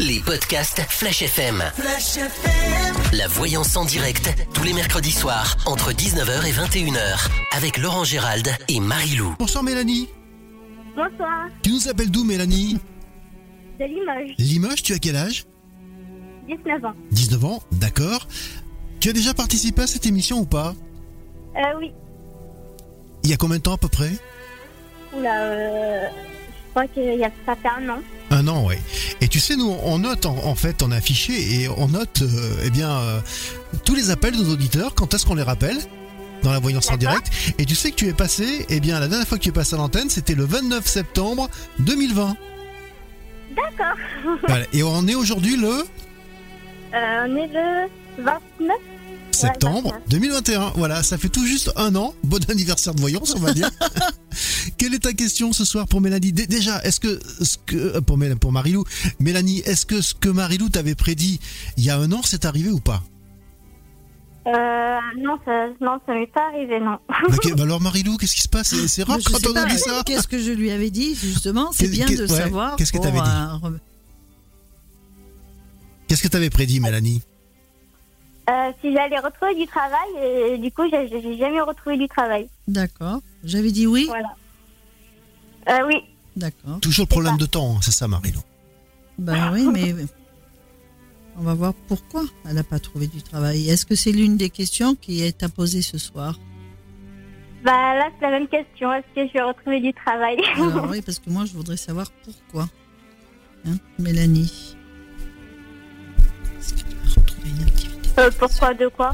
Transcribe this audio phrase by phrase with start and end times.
[0.00, 1.62] Les podcasts Flash FM.
[1.74, 2.94] Flash FM.
[3.16, 8.48] La voyance en direct, tous les mercredis soirs, entre 19h et 21h, avec Laurent Gérald
[8.68, 9.34] et Marie-Lou.
[9.38, 10.08] Bonsoir Mélanie.
[10.96, 12.78] Bonsoir, Tu nous appelles d'où Mélanie
[13.80, 15.46] de Limoges, Limoges, tu as quel âge
[16.46, 16.94] 19 ans.
[17.10, 18.28] 19 ans, d'accord.
[19.00, 20.74] Tu as déjà participé à cette émission ou pas
[21.56, 21.92] Euh, oui.
[23.24, 24.12] Il y a combien de temps à peu près
[25.16, 26.06] Oula, euh,
[26.66, 27.98] je crois qu'il y a ça fait un an.
[28.34, 28.80] Un an, ouais.
[29.20, 32.22] Et tu sais, nous, on note en, en fait, on a affiché et on note,
[32.22, 33.20] euh, eh bien, euh,
[33.84, 34.96] tous les appels de nos auditeurs.
[34.96, 35.78] Quand est-ce qu'on les rappelle?
[36.42, 39.06] Dans la voyance en direct Et tu sais que tu es passé, eh bien, la
[39.06, 42.36] dernière fois que tu es passé à l'antenne, c'était le 29 septembre 2020.
[43.54, 43.96] D'accord.
[44.48, 44.66] Voilà.
[44.72, 45.68] Et on est aujourd'hui le?
[45.68, 48.76] Euh, on est le 29.
[49.34, 50.08] Septembre 29.
[50.08, 50.72] 2021.
[50.76, 52.14] Voilà, ça fait tout juste un an.
[52.24, 53.70] Bon anniversaire de voyance, on va dire.
[54.78, 56.32] Quelle est ta question ce soir pour Mélanie?
[56.32, 58.84] Dé- Déjà, est-ce que ce que euh, pour Mél- pour Marilou,
[59.20, 61.40] Mélanie, est-ce que ce que Marilou t'avait prédit
[61.76, 63.02] il y a un an, c'est arrivé ou pas?
[64.46, 64.50] Euh,
[65.18, 66.98] non, ça, non, ça m'est pas arrivé, non.
[67.32, 68.68] Ok, bah alors Marilou, qu'est-ce qui se passe?
[68.68, 70.02] C'est- C'est rare Je quand on pas, dit ça.
[70.04, 71.70] Qu'est-ce que je lui avais dit justement?
[71.72, 72.76] C'est bien de ouais, savoir.
[72.76, 73.26] qu'est-ce que t'avais dit?
[73.64, 73.70] euh,
[76.08, 77.22] Qu'est-ce que t'avais prédit, Mélanie?
[78.50, 82.48] Euh, si j'allais retrouver du travail, et du coup, j'ai j'ai jamais retrouvé du travail.
[82.68, 83.20] D'accord.
[83.42, 84.04] J'avais dit oui.
[84.06, 84.34] Voilà.
[85.70, 86.02] Euh, oui.
[86.36, 86.80] D'accord.
[86.80, 88.40] Toujours le problème de temps, hein, c'est ça, Marilou.
[89.18, 89.94] Ben oui, mais
[91.38, 93.68] on va voir pourquoi elle n'a pas trouvé du travail.
[93.68, 96.38] Est-ce que c'est l'une des questions qui est à poser ce soir?
[97.64, 98.92] Bah là, c'est la même question.
[98.92, 100.36] Est-ce que je vais retrouver du travail?
[100.56, 102.68] Alors oui, parce que moi, je voudrais savoir pourquoi.
[103.66, 104.73] Hein, Mélanie
[108.18, 109.12] Euh, Pourquoi De quoi?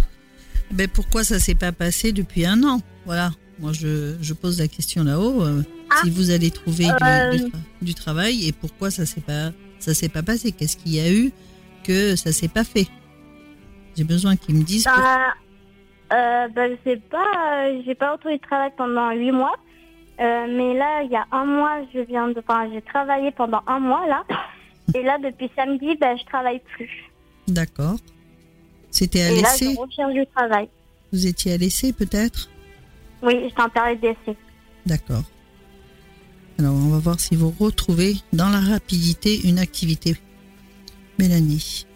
[0.71, 2.81] Ben pourquoi ça s'est pas passé depuis un an?
[3.07, 3.31] Voilà.
[3.59, 5.43] Moi, je, je pose la question là-haut.
[5.43, 5.97] euh, Ah.
[6.05, 7.31] si vous allez trouver du- Euh.
[7.33, 7.51] du, tra-
[7.83, 10.53] du travail et pourquoi ça s'est pas ça s'est pas passé?
[10.53, 11.33] Qu'est-ce qu'il y a eu
[11.83, 12.87] que ça s'est pas fait?
[13.97, 14.85] J'ai besoin qu'ils me disent.
[14.85, 15.35] Bah,
[16.13, 17.73] euh, bah, je sais pas.
[17.85, 19.57] j'ai pas retrouvé de travail pendant huit mois.
[20.19, 22.39] Mais là, il y a un mois, je viens de.
[22.47, 24.23] Enfin, j'ai travaillé pendant un mois là.
[24.95, 26.91] Et là, depuis samedi, bah, je travaille plus.
[27.49, 27.97] D'accord.
[28.91, 30.69] C'était à Et là, je l'essai recherche du travail.
[31.13, 32.51] Vous étiez à l'essai peut-être
[33.23, 34.37] Oui, j'étais en période d'essai.
[34.87, 35.23] D'accord.
[36.59, 40.17] Alors, on va voir si vous retrouvez dans la rapidité une activité.
[41.19, 41.87] Mélanie.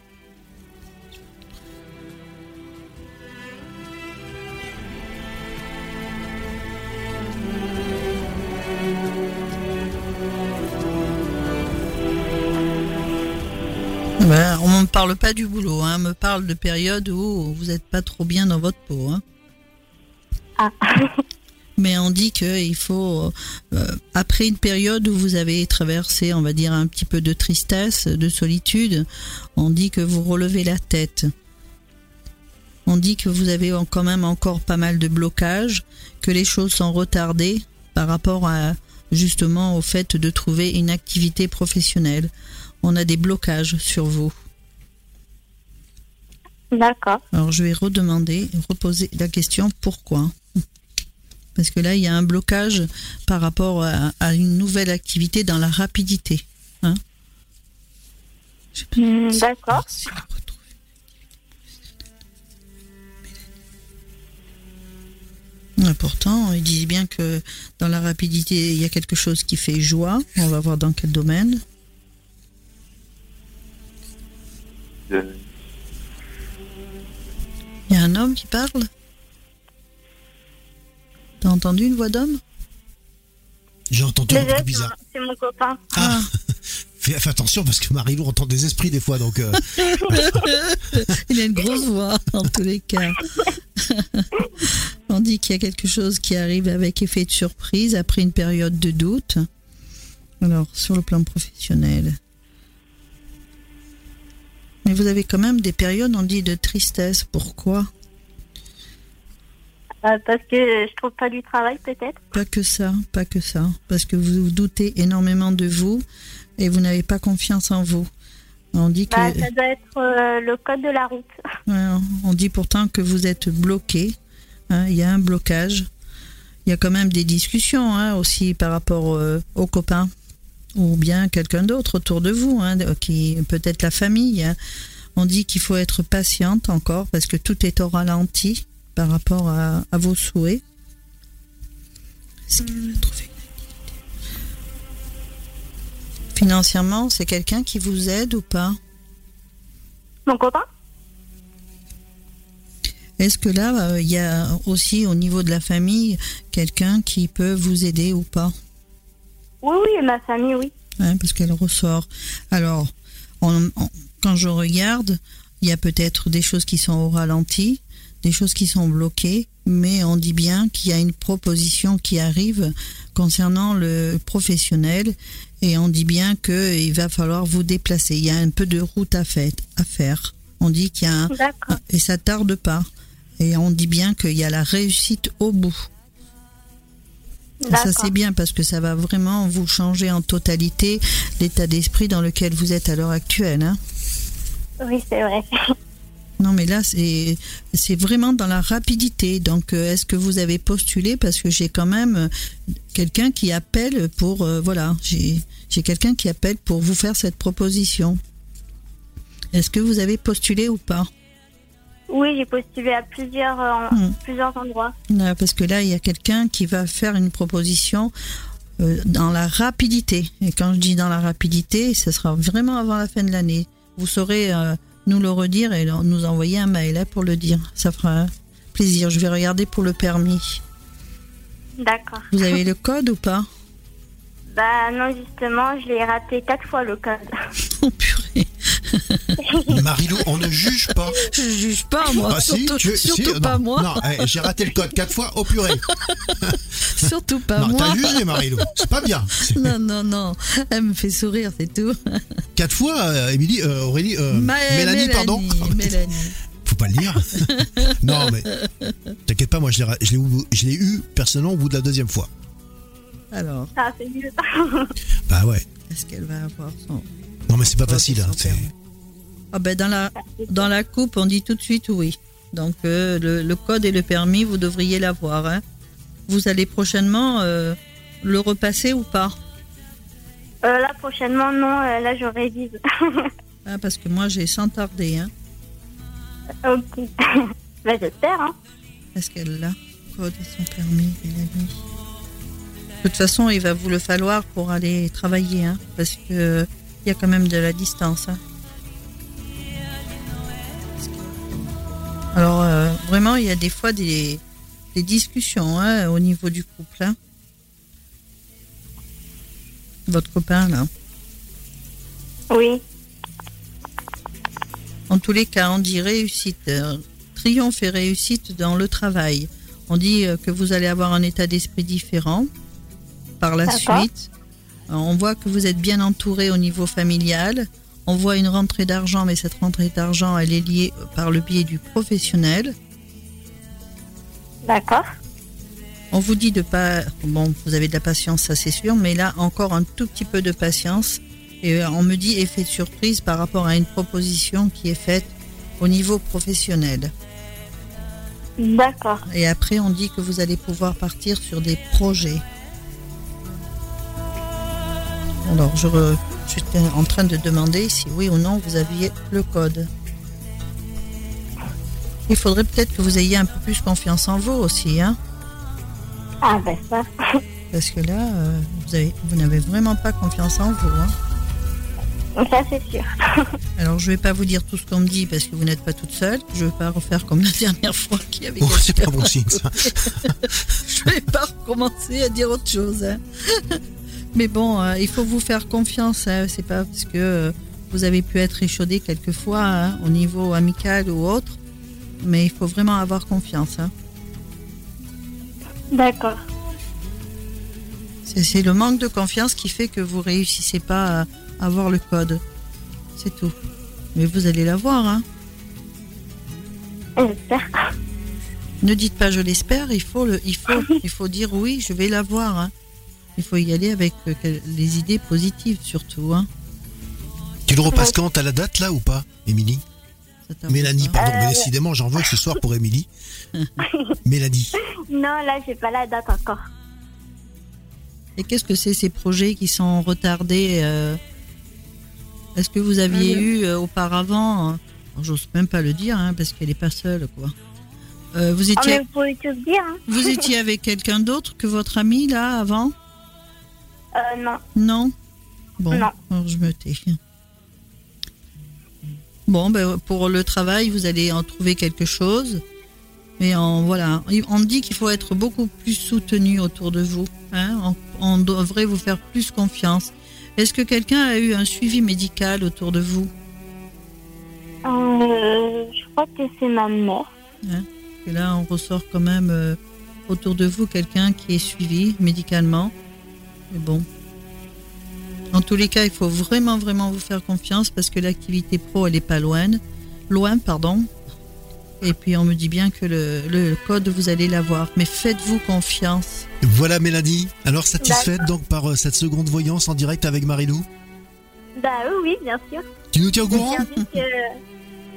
[14.26, 15.96] Ben, on ne me parle pas du boulot, hein.
[15.96, 19.10] on me parle de période où vous n'êtes pas trop bien dans votre peau.
[19.10, 19.22] Hein.
[20.56, 20.70] Ah.
[21.76, 23.32] Mais on dit qu'il faut,
[23.74, 27.32] euh, après une période où vous avez traversé, on va dire, un petit peu de
[27.32, 29.04] tristesse, de solitude,
[29.56, 31.26] on dit que vous relevez la tête.
[32.86, 35.82] On dit que vous avez en- quand même encore pas mal de blocages,
[36.22, 37.60] que les choses sont retardées
[37.92, 38.74] par rapport à
[39.10, 42.30] justement au fait de trouver une activité professionnelle.
[42.86, 44.30] On a des blocages sur vous.
[46.70, 47.20] D'accord.
[47.32, 50.30] Alors je vais redemander, reposer la question pourquoi?
[51.54, 52.82] Parce que là, il y a un blocage
[53.26, 56.44] par rapport à, à une nouvelle activité dans la rapidité.
[56.82, 56.94] Hein?
[58.96, 59.86] Hmm, D'accord.
[65.98, 67.40] Pourtant, ils disent bien que
[67.78, 70.20] dans la rapidité, il y a quelque chose qui fait joie.
[70.36, 71.60] On va voir dans quel domaine.
[77.90, 78.70] Il y a un homme qui parle
[81.40, 82.38] T'as entendu une voix d'homme?
[83.90, 84.96] J'ai entendu un truc c'est bizarre.
[84.98, 85.78] mon- c'est mon copain.
[85.96, 86.20] Ah,
[86.98, 89.52] fais, fais attention parce que Marilou entend des esprits des fois, donc euh,
[91.28, 93.12] Il a une grosse voix, en tous les cas.
[95.10, 98.32] On dit qu'il y a quelque chose qui arrive avec effet de surprise après une
[98.32, 99.36] période de doute.
[100.40, 102.14] Alors, sur le plan professionnel.
[104.86, 107.24] Mais vous avez quand même des périodes, on dit, de tristesse.
[107.24, 107.86] Pourquoi?
[110.04, 112.20] Euh, parce que je trouve pas du travail, peut-être.
[112.32, 113.66] Pas que ça, pas que ça.
[113.88, 116.02] Parce que vous vous doutez énormément de vous
[116.58, 118.06] et vous n'avez pas confiance en vous.
[118.74, 119.16] On dit que.
[119.16, 121.24] Bah, ça doit être euh, le code de la route.
[121.66, 121.86] Ouais,
[122.24, 124.14] on dit pourtant que vous êtes bloqué.
[124.68, 125.86] hein, Il y a un blocage.
[126.66, 130.08] Il y a quand même des discussions hein, aussi par rapport euh, aux copains
[130.74, 134.42] ou bien quelqu'un d'autre autour de vous, hein, qui peut-être la famille.
[134.42, 134.56] hein.
[135.16, 139.48] On dit qu'il faut être patiente encore parce que tout est au ralenti par rapport
[139.48, 140.62] à, à vos souhaits.
[142.48, 142.62] Est-ce
[146.34, 148.74] financièrement, c'est quelqu'un qui vous aide ou pas?
[150.26, 150.64] Mon copain?
[153.18, 156.18] Est-ce que là, euh, il y a aussi au niveau de la famille
[156.50, 158.52] quelqu'un qui peut vous aider ou pas?
[159.64, 160.70] Oui, oui, ma famille, oui.
[161.00, 162.06] Hein, Parce qu'elle ressort.
[162.50, 162.86] Alors,
[163.40, 163.88] on- on-
[164.22, 165.18] quand je regarde,
[165.62, 167.80] il y a peut-être des choses qui sont au ralenti,
[168.22, 172.18] des choses qui sont bloquées, mais on dit bien qu'il y a une proposition qui
[172.20, 172.72] arrive
[173.14, 175.14] concernant le professionnel
[175.62, 178.16] et on dit bien qu'il va falloir vous déplacer.
[178.16, 180.34] Il y a un peu de route à, fait, à faire.
[180.60, 181.28] On dit qu'il y a un,
[181.90, 182.84] et ça tarde pas.
[183.40, 185.76] Et on dit bien qu'il y a la réussite au bout.
[187.70, 191.00] Et ça c'est bien parce que ça va vraiment vous changer en totalité
[191.40, 193.62] l'état d'esprit dans lequel vous êtes à l'heure actuelle.
[193.62, 193.76] hein.
[194.84, 195.42] Oui, c'est vrai.
[196.40, 197.38] Non mais là c'est
[197.72, 199.38] c'est vraiment dans la rapidité.
[199.38, 201.16] Donc euh, est-ce que vous avez postulé?
[201.16, 202.28] Parce que j'ai quand même euh,
[202.92, 205.40] quelqu'un qui appelle pour euh, voilà j'ai
[205.70, 208.18] j'ai quelqu'un qui appelle pour vous faire cette proposition.
[209.52, 211.06] Est-ce que vous avez postulé ou pas?
[212.08, 214.12] Oui, j'ai postulé à plusieurs, euh, Hmm.
[214.22, 214.92] plusieurs endroits.
[215.10, 218.12] Euh, Parce que là, il y a quelqu'un qui va faire une proposition
[218.80, 220.30] euh, dans la rapidité.
[220.40, 223.66] Et quand je dis dans la rapidité, ce sera vraiment avant la fin de l'année.
[223.96, 224.74] Vous saurez euh,
[225.06, 227.58] nous le redire et nous envoyer un mail hein, pour le dire.
[227.74, 228.26] Ça fera
[228.72, 229.10] plaisir.
[229.10, 230.60] Je vais regarder pour le permis.
[231.78, 232.20] D'accord.
[232.32, 233.44] Vous avez le code ou pas?
[234.56, 237.18] Bah non, justement, je l'ai raté quatre fois le code.
[237.82, 238.46] Oh purée.
[239.82, 241.10] Marilou, on ne juge pas.
[241.32, 242.34] Je juge pas moi.
[242.36, 243.82] Ah, si, surtout si, surtout non, pas moi.
[243.82, 245.72] Non, eh, j'ai raté le code quatre fois, oh purée.
[246.96, 247.76] Surtout pas non, moi.
[247.78, 248.56] t'as jugé, Marilou.
[248.76, 249.24] C'est pas bien.
[249.56, 250.32] Non, non, non.
[250.70, 251.94] Elle me fait sourire, c'est tout.
[252.56, 255.42] Quatre fois, euh, Émilie, euh, Aurélie, euh, Ma- Mélanie, pardon.
[255.74, 256.14] Mélanie.
[256.64, 257.14] Faut pas le dire.
[258.02, 258.42] non, mais
[259.26, 261.68] t'inquiète pas, moi je l'ai ra- je l'ai eu- je l'ai eu personnellement au bout
[261.68, 262.28] de la deuxième fois.
[263.32, 264.30] Alors, Ah, c'est mieux.
[265.28, 265.64] Bah ouais.
[265.90, 267.02] est-ce qu'elle va avoir son...
[267.50, 268.20] Non, mais c'est pas facile.
[268.26, 268.30] hein.
[269.56, 270.10] Ah ben dans la
[270.50, 272.18] dans la coupe, on dit tout de suite oui.
[272.52, 275.46] Donc euh, le, le code et le permis, vous devriez l'avoir.
[275.46, 275.60] Hein.
[276.28, 277.74] Vous allez prochainement euh,
[278.24, 279.30] le repasser ou pas?
[280.64, 281.68] Euh, là, prochainement, non.
[282.06, 282.78] là, je révise.
[283.66, 285.18] Ah, Parce que moi, j'ai sans tarder.
[285.18, 285.30] Hein.
[286.66, 287.08] ok.
[287.84, 288.54] bah, j'espère, hein.
[289.16, 289.70] Est-ce qu'elle l'a
[290.18, 291.68] Code et son permis, il a mis.
[293.02, 296.66] De toute façon, il va vous le falloir pour aller travailler, hein, parce que
[297.04, 298.28] il y a quand même de la distance.
[298.28, 298.38] hein.
[302.34, 304.38] Alors euh, vraiment, il y a des fois des,
[304.94, 307.02] des discussions hein, au niveau du couple.
[307.04, 307.14] hein.
[310.08, 310.86] Votre copain là.
[312.50, 312.80] Oui.
[315.08, 316.96] En tous les cas, on dit réussite, euh,
[317.34, 319.48] triomphe et réussite dans le travail.
[319.88, 322.46] On dit euh, que vous allez avoir un état d'esprit différent
[323.40, 324.30] par la suite.
[324.88, 327.66] On voit que vous êtes bien entouré au niveau familial.
[328.06, 331.64] On voit une rentrée d'argent, mais cette rentrée d'argent, elle est liée par le biais
[331.64, 332.74] du professionnel.
[334.66, 335.04] D'accord.
[336.12, 337.00] On vous dit de pas.
[337.24, 340.24] Bon, vous avez de la patience, ça c'est sûr, mais là encore un tout petit
[340.24, 341.20] peu de patience.
[341.62, 344.94] Et euh, on me dit effet de surprise par rapport à une proposition qui est
[344.94, 345.24] faite
[345.80, 347.10] au niveau professionnel.
[348.58, 349.20] D'accord.
[349.34, 352.40] Et après, on dit que vous allez pouvoir partir sur des projets.
[355.52, 356.16] Alors, je re-
[356.48, 359.86] j'étais en train de demander si oui ou non vous aviez le code.
[362.30, 365.16] Il faudrait peut-être que vous ayez un peu plus confiance en vous aussi, hein
[366.40, 367.02] Ah, ben ça.
[367.72, 370.88] Parce que là, euh, vous, avez, vous n'avez vraiment pas confiance en vous.
[370.88, 373.02] Hein Ça, c'est sûr.
[373.78, 375.80] Alors, je vais pas vous dire tout ce qu'on me dit parce que vous n'êtes
[375.84, 376.40] pas toute seule.
[376.54, 379.24] Je vais pas refaire comme la dernière fois qu'il y avait Oh, c'est pas bon
[379.24, 379.70] signe ça.
[380.86, 383.04] je vais pas recommencer à dire autre chose.
[383.04, 383.18] hein.
[384.34, 386.26] Mais bon, euh, il faut vous faire confiance.
[386.26, 386.46] Hein.
[386.48, 387.52] C'est pas parce que euh,
[387.90, 391.52] vous avez pu être échaudé quelquefois hein, au niveau amical ou autre,
[392.24, 393.78] mais il faut vraiment avoir confiance.
[393.78, 393.90] hein.
[395.92, 396.38] D'accord.
[398.24, 401.26] C'est c'est le manque de confiance qui fait que vous réussissez pas à
[401.66, 402.40] avoir le code.
[403.16, 403.52] C'est tout.
[404.16, 405.06] Mais vous allez l'avoir.
[405.06, 405.22] Hein.
[407.16, 407.92] J'espère.
[408.82, 409.92] Ne dites pas je l'espère.
[409.92, 410.72] Il faut le, il faut,
[411.04, 412.58] il faut dire oui, je vais l'avoir.
[412.58, 412.70] Hein.
[413.36, 414.34] Il faut y aller avec euh,
[414.66, 416.32] les idées positives surtout.
[416.34, 416.46] Hein.
[417.66, 419.78] Tu le repasses quand T'as la date là ou pas, Émilie?
[420.70, 423.08] Mélanie, pardon, mais Euh, décidément, j'en veux ce soir pour Émilie.
[424.26, 424.70] Mélanie.
[425.10, 426.58] Non, là, j'ai pas la date encore.
[428.36, 431.16] Et qu'est-ce que c'est ces projets qui sont retardés euh,
[432.56, 434.74] Est-ce que vous aviez eu euh, auparavant euh,
[435.22, 437.48] J'ose même pas le dire hein, parce qu'elle n'est pas seule quoi.
[438.36, 439.96] Euh, vous Ah, étiez mais vous pouvez tout dire, hein.
[440.08, 442.90] vous étiez avec quelqu'un d'autre que votre ami là avant?
[444.16, 444.58] Euh, non.
[444.76, 445.12] Non?
[445.80, 446.10] Bon, Non.
[446.30, 446.94] alors je me tais.
[449.46, 452.62] Bon, ben, pour le travail, vous allez en trouver quelque chose.
[453.40, 457.26] Mais en, voilà, on dit qu'il faut être beaucoup plus soutenu autour de vous.
[457.52, 457.94] hein.
[458.20, 460.12] On, on devrait vous faire plus confiance.
[460.56, 463.26] Est-ce que quelqu'un a eu un suivi médical autour de vous?
[464.86, 467.30] Euh, je crois que c'est ma mère.
[468.26, 469.74] Et là, on ressort quand même euh,
[470.28, 472.92] autour de vous quelqu'un qui est suivi médicalement.
[473.74, 474.02] Mais bon.
[475.52, 479.06] En tous les cas, il faut vraiment, vraiment vous faire confiance parce que l'activité pro,
[479.06, 479.66] elle est pas loin.
[480.30, 481.04] Loin, pardon.
[482.02, 484.88] Et puis, on me dit bien que le, le code, vous allez l'avoir.
[484.96, 486.46] Mais faites-vous confiance.
[486.62, 487.48] Voilà Mélanie.
[487.64, 490.82] Alors satisfaite donc par euh, cette seconde voyance en direct avec Marilou
[491.82, 491.90] Bah
[492.22, 492.82] oui, bien sûr.
[493.12, 493.76] Tu nous tiens au courant?
[494.12, 494.18] Que...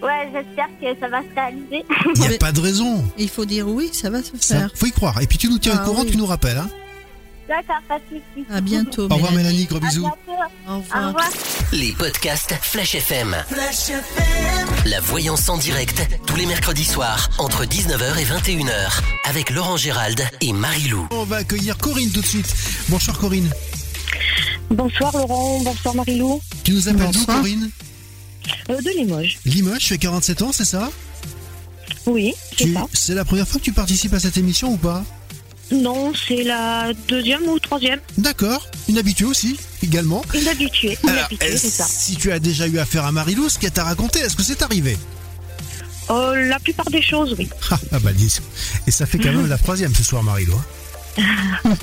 [0.06, 1.84] Ouais, j'espère que ça va se réaliser.
[2.16, 3.04] Il n'y a pas de raison.
[3.18, 4.70] Il faut dire oui, ça va se faire.
[4.76, 5.20] faut y croire.
[5.22, 6.12] Et puis tu nous tiens Ah au courant, oui.
[6.12, 6.58] tu nous rappelles.
[6.58, 6.70] Hein
[7.48, 8.46] D'accord, pas de soucis.
[8.52, 9.08] À bientôt.
[9.10, 10.02] au revoir Mélanie, gros À bisous.
[10.02, 10.42] bientôt.
[10.68, 11.30] Au Au revoir.
[11.72, 13.36] Les podcasts Flash FM.
[14.86, 20.22] La voyance en direct, tous les mercredis soirs, entre 19h et 21h, avec Laurent Gérald
[20.42, 21.08] et Marie-Lou.
[21.12, 22.54] On va accueillir Corinne tout de suite.
[22.90, 23.50] Bonsoir Corinne.
[24.70, 26.42] Bonsoir Laurent, bonsoir Marilou.
[26.66, 27.38] Tu nous appelles d'où Bonsoir.
[27.38, 27.70] Corinne
[28.70, 29.40] Euh, de Limoges.
[29.46, 30.90] Limoges, tu as 47 ans, c'est ça
[32.06, 32.86] Oui, c'est ça.
[32.94, 35.04] C'est la première fois que tu participes à cette émission ou pas
[35.72, 38.00] Non, c'est la deuxième ou troisième.
[38.18, 38.68] D'accord.
[38.88, 40.22] Une habituée aussi, également.
[40.34, 40.98] Une habituée.
[41.04, 41.86] Une Alors, habituée, euh, c'est ça.
[41.86, 44.62] si tu as déjà eu affaire à Marilou, ce qu'elle t'a raconté, est-ce que c'est
[44.62, 44.98] arrivé
[46.10, 47.50] Euh, la plupart des choses, oui.
[47.70, 48.34] ah, ah bah dis.
[48.88, 50.56] Et ça fait quand même la troisième ce soir, Marilou.
[50.56, 50.64] hein.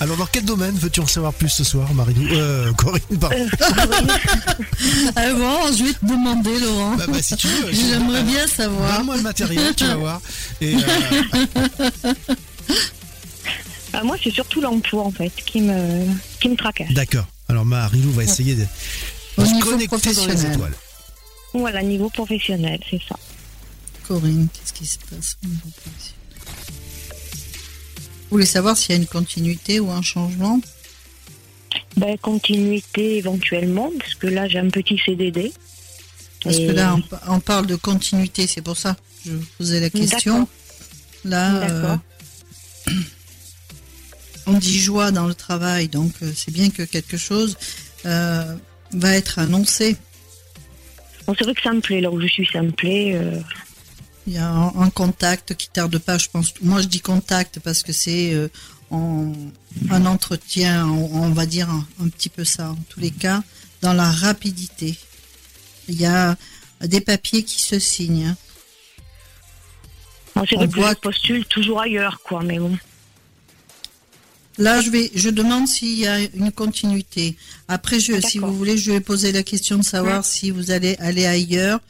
[0.00, 3.46] Alors, dans quel domaine veux-tu en savoir plus ce soir, Marilou euh, Corinne, pardon.
[5.16, 6.96] Ah bon, je vais te demander, Laurent.
[6.96, 7.70] Bah, bah, si tu veux.
[7.72, 8.96] J'aimerais bien savoir.
[8.96, 10.20] Donne-moi le matériel, tu vas voir.
[10.60, 12.14] Et, euh,
[13.94, 16.06] Euh, moi, c'est surtout l'emploi, en fait, qui me,
[16.40, 16.90] qui me tracasse.
[16.92, 17.26] D'accord.
[17.48, 18.64] Alors, Marilou va essayer de,
[19.38, 20.52] se niveau connecter sur les professionnel.
[20.54, 20.74] étoiles.
[21.54, 23.16] Voilà, niveau professionnel, c'est ça.
[24.08, 26.14] Corinne, qu'est-ce qui se passe au niveau professionnel?
[28.24, 30.60] Vous voulez savoir s'il y a une continuité ou un changement?
[31.96, 35.52] Ben, continuité éventuellement, parce que là, j'ai un petit CDD.
[36.42, 39.36] Parce Et- que là, on, pa- on parle de continuité, c'est pour ça que je
[39.36, 40.48] vous posais la question.
[41.24, 41.98] Là, euh, D'accord.
[44.46, 47.56] On dit joie dans le travail, donc euh, c'est bien que quelque chose
[48.06, 48.54] euh,
[48.92, 49.96] va être annoncé.
[51.26, 53.12] Bon, c'est vrai que ça me plaît, là où je suis, ça me plaît.
[53.14, 53.40] euh,
[54.26, 56.52] Il y a un, un contact qui tarde pas, je pense.
[56.60, 58.48] Moi, je dis contact parce que c'est euh,
[58.90, 59.32] en-
[59.90, 63.42] un entretien, on, on va dire un, un petit peu ça, en tous les cas,
[63.80, 64.96] dans la rapidité.
[65.88, 66.36] Il y a
[66.82, 68.26] des papiers qui se signent.
[68.26, 68.36] hein.
[70.36, 72.76] bon, c'est On vrai que je postule toujours ailleurs, quoi, mais bon.
[74.58, 77.36] Là, je vais, je demande s'il y a une continuité.
[77.68, 80.96] Après, je, si vous voulez, je vais poser la question de savoir si vous allez
[81.00, 81.80] aller ailleurs.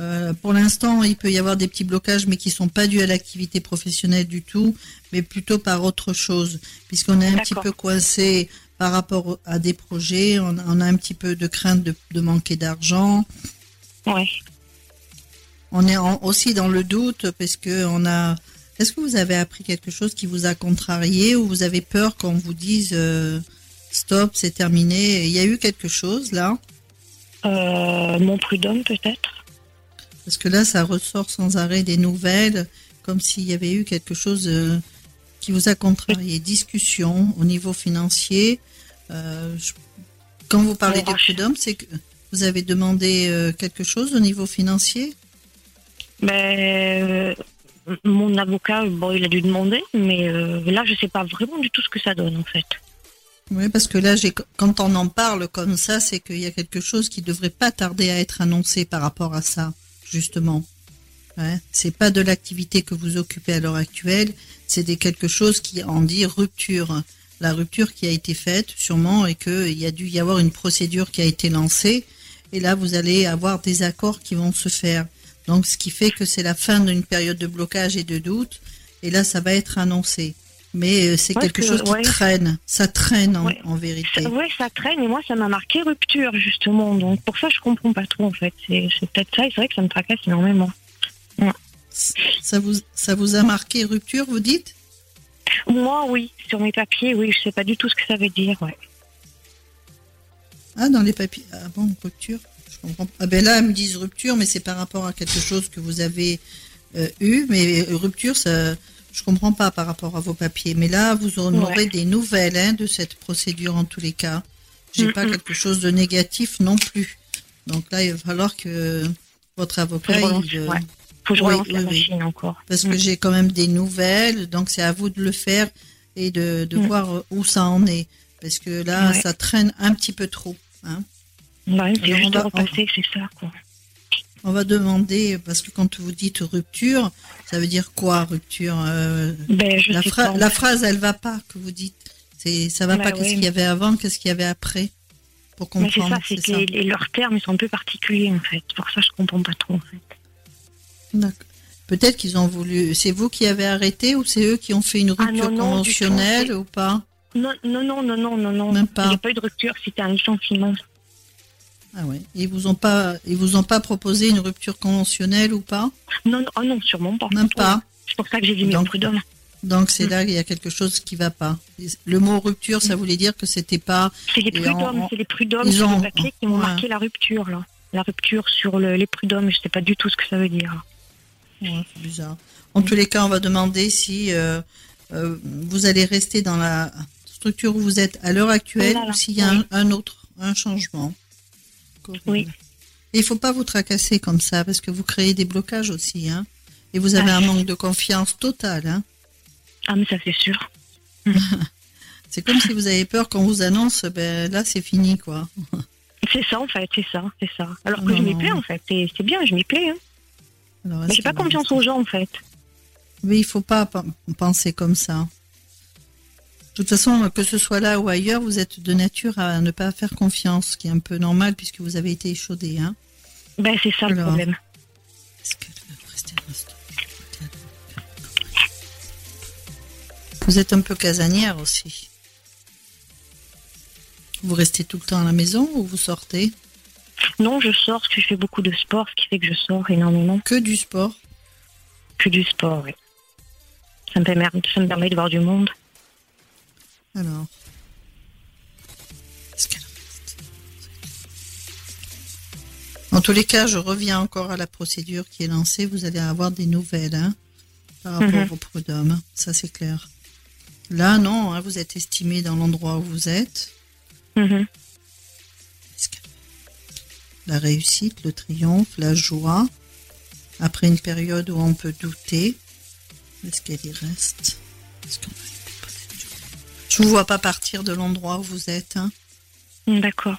[0.00, 3.00] Euh, pour l'instant, il peut y avoir des petits blocages, mais qui sont pas dus
[3.02, 4.76] à l'activité professionnelle du tout,
[5.12, 8.48] mais plutôt par autre chose, puisqu'on est un petit peu coincé
[8.78, 10.38] par rapport à des projets.
[10.38, 13.24] On, on a un petit peu de crainte de, de manquer d'argent.
[14.06, 14.28] Ouais.
[15.72, 18.36] On est en- aussi dans le doute parce que on a.
[18.78, 22.16] Est-ce que vous avez appris quelque chose qui vous a contrarié ou vous avez peur
[22.16, 23.40] qu'on vous dise euh,
[23.90, 26.56] stop, c'est terminé Il y a eu quelque chose là?
[27.44, 29.44] Euh, mon prud'homme, peut-être.
[30.24, 32.66] Parce que là, ça ressort sans arrêt des nouvelles,
[33.02, 34.78] comme s'il y avait eu quelque chose euh,
[35.40, 36.38] qui vous a contrarié.
[36.38, 38.60] Discussion au niveau financier.
[39.10, 39.72] Je-
[40.48, 41.86] Quand vous parlez de prud'homme, c'est que
[42.32, 45.14] vous avez demandé quelque chose au niveau financier?
[46.22, 47.34] Ben, euh,
[48.04, 51.70] mon avocat, bon, il a dû demander, mais euh, là, je sais pas vraiment du
[51.70, 52.66] tout ce que ça donne, en fait.
[53.50, 54.14] Oui, parce que là,
[54.56, 57.72] quand on en parle comme ça, c'est qu'il y a quelque chose qui devrait pas
[57.72, 59.72] tarder à être annoncé par rapport à ça,
[60.10, 60.62] justement.
[61.70, 64.32] C'est pas de l'activité que vous occupez à l'heure actuelle,
[64.66, 67.02] c'est quelque chose qui en dit rupture.
[67.40, 70.50] La rupture qui a été faite, sûrement, et qu'il y a dû y avoir une
[70.50, 72.04] procédure qui a été lancée,
[72.52, 75.06] et là, vous allez avoir des accords qui vont se faire.
[75.48, 78.60] Donc, ce qui fait que c'est la fin d'une période de blocage et de doute,
[79.02, 80.34] et là, ça va être annoncé.
[80.74, 82.02] Mais euh, c'est Ouais, quelque que- chose qui ouais.
[82.02, 83.58] traîne, ça traîne en, Ouais.
[83.64, 84.26] en vérité.
[84.26, 86.94] Ouais, ça traîne, et moi, ça m'a marqué rupture, justement.
[86.94, 88.52] Donc, pour ça, je comprends pas trop, en fait.
[88.66, 90.70] C'est c'est peut-être ça, et c'est vrai que ça me tracasse énormément.
[91.90, 94.74] Ça vous, ça vous a marqué rupture, vous dites?
[95.66, 98.28] Moi, oui, sur mes papiers, oui, je sais pas du tout ce que ça veut
[98.28, 98.76] dire, ouais.
[100.76, 101.44] Ah, dans les papiers.
[101.52, 102.38] Ah bon, rupture?
[102.82, 103.12] Je comprends pas.
[103.20, 105.80] Ah ben là, ils me disent rupture, mais c'est par rapport à quelque chose que
[105.80, 106.38] vous avez
[106.96, 107.46] euh, eu.
[107.48, 108.74] Mais euh, rupture, ça,
[109.12, 110.74] je comprends pas par rapport à vos papiers.
[110.74, 111.60] Mais là, vous en Ouais.
[111.60, 114.42] aurez des nouvelles hein, de cette procédure en tous les cas.
[114.94, 115.30] j'ai Mm, pas mm.
[115.32, 117.18] quelque chose de négatif non plus.
[117.66, 119.04] Donc là, il va falloir que
[119.56, 120.78] votre Faut avocat, relance, il, euh, ouais.
[121.24, 121.94] Faut que je oui, relance la oui, oui.
[121.98, 122.56] machine encore.
[122.66, 122.98] parce que Mm.
[122.98, 125.68] j'ai quand même des nouvelles, donc c'est à vous de le faire
[126.16, 126.86] et de, de Mm.
[126.86, 128.06] voir où ça en est.
[128.40, 130.56] Parce que là, ça traîne un petit peu trop.
[130.84, 131.02] Hein.
[131.68, 133.50] Ouais, c'est Alors, juste on va- repasser, c'est ça, quoi.
[134.44, 137.10] On va demander, parce que quand vous dites rupture,
[137.50, 140.38] ça veut dire quoi rupture Euh, Ben, je la, sais phra- pas.
[140.38, 141.94] la phrase, elle va pas, que vous dites.
[142.38, 143.12] C'est, ça va Bah pas.
[143.12, 144.90] Qu'est-ce qu'il y avait avant, qu'est-ce qu'il y avait après
[145.56, 146.22] Pour Mais c'est comprendre.
[146.22, 148.62] ça, c'est que les- leurs termes, ils sont un peu particuliers, en fait.
[148.76, 149.98] Pour ça, je comprends pas trop, en fait.
[151.14, 151.32] D'accord.
[151.88, 152.94] Peut-être qu'ils ont voulu.
[152.94, 155.56] C'est vous qui avez arrêté ou c'est eux qui ont fait une Ah, rupture non,
[155.76, 157.02] non, du tout, conventionnelle c'est- ou pas?
[157.34, 158.72] Non, non, non, non, non, non, non.
[158.72, 159.06] Même pas.
[159.06, 160.74] Il n'y a pas eu de rupture, c'était un licenciement.
[161.96, 162.20] Ah ouais.
[162.34, 165.90] Ils vous ont pas, ils vous ont pas proposé une rupture conventionnelle ou pas?
[166.24, 167.28] Non, non, oh non, sûrement pas.
[167.32, 167.82] Même pas.
[168.06, 169.20] C'est pour ça que j'ai dit Donc- prud'hommes.
[169.64, 170.10] Donc c'est Mm.
[170.10, 171.58] là qu'il y a quelque chose qui va pas.
[172.04, 174.12] Le mot rupture, ça voulait dire que c'était pas.
[174.32, 176.60] C'est les prud'hommes, c'est les prud'hommes sur ont- le papier qui m'ont ouais.
[176.62, 177.64] marqué la rupture, là.
[177.92, 180.48] La rupture sur le- les prud'hommes, je sais pas du tout ce que ça veut
[180.48, 180.84] dire.
[181.62, 182.36] Ouais, c'est bizarre.
[182.74, 184.60] En tous les cas, on va demander si euh,
[185.12, 186.92] euh, vous allez rester dans la
[187.26, 189.10] structure où vous êtes à l'heure actuelle Voilà.
[189.10, 191.12] ou s'il y a un, un autre, un changement.
[192.26, 192.46] Oui.
[193.12, 196.46] Il faut pas vous tracasser comme ça parce que vous créez des blocages aussi, hein.
[196.94, 197.36] Et vous avez Ah.
[197.36, 199.02] un manque de confiance total, hein.
[199.86, 200.70] Ah, mais ça, c'est sûr.
[202.30, 205.48] C'est comme si vous avez peur qu'on vous annonce, ben là c'est fini, quoi.
[206.32, 207.68] C'est ça, en fait, c'est ça, c'est ça.
[207.86, 208.82] Alors que Non, je m'y plais, en fait.
[208.88, 209.88] C'est bien, je m'y plais.
[209.90, 209.94] Hein.
[210.84, 212.28] Alors, Mais j'ai pas confiance aux gens, en fait.
[213.22, 215.26] Mais il faut pas pen- penser comme ça.
[216.78, 219.72] De toute façon, que ce soit là ou ailleurs, vous êtes de nature à ne
[219.72, 222.78] pas faire confiance, ce qui est un peu normal puisque vous avez été échaudé.
[222.78, 222.94] Hein.
[223.58, 224.56] Ben, c'est ça le problème.
[225.42, 225.66] Est-ce que
[226.12, 226.74] restez un instant.
[230.46, 232.10] Vous êtes un peu casanière aussi.
[234.44, 236.52] Vous restez tout le temps à la maison ou vous sortez?
[237.40, 239.54] Non, je sors parce que je fais beaucoup de sport, ce qui fait que je
[239.54, 240.38] sors énormément.
[240.44, 241.12] Que du sport
[242.18, 242.92] Que du sport, oui.
[244.14, 245.68] Ça me permet, ça me permet de voir du monde.
[247.14, 247.46] Alors.
[249.56, 250.36] Est-ce qu'elle reste
[253.12, 255.86] En tous les cas, je reviens encore à la procédure qui est lancée.
[255.86, 257.34] Vous allez avoir des nouvelles hein,
[258.02, 258.52] par rapport Mhm.
[258.52, 259.20] au prud'homme.
[259.34, 260.08] Ça, c'est clair.
[260.90, 263.70] Là, non, hein, vous êtes estimé dans l'endroit où vous êtes.
[264.36, 264.66] Mhm.
[267.46, 269.66] La réussite, le triomphe, la joie.
[270.60, 272.56] Après une période où on peut douter.
[273.46, 274.58] Est-ce qu'elle y reste
[275.06, 275.57] Est-ce qu'on va
[276.98, 278.96] Je vous vois pas partir de l'endroit où vous êtes.
[278.96, 279.10] hein.
[279.86, 280.36] D'accord.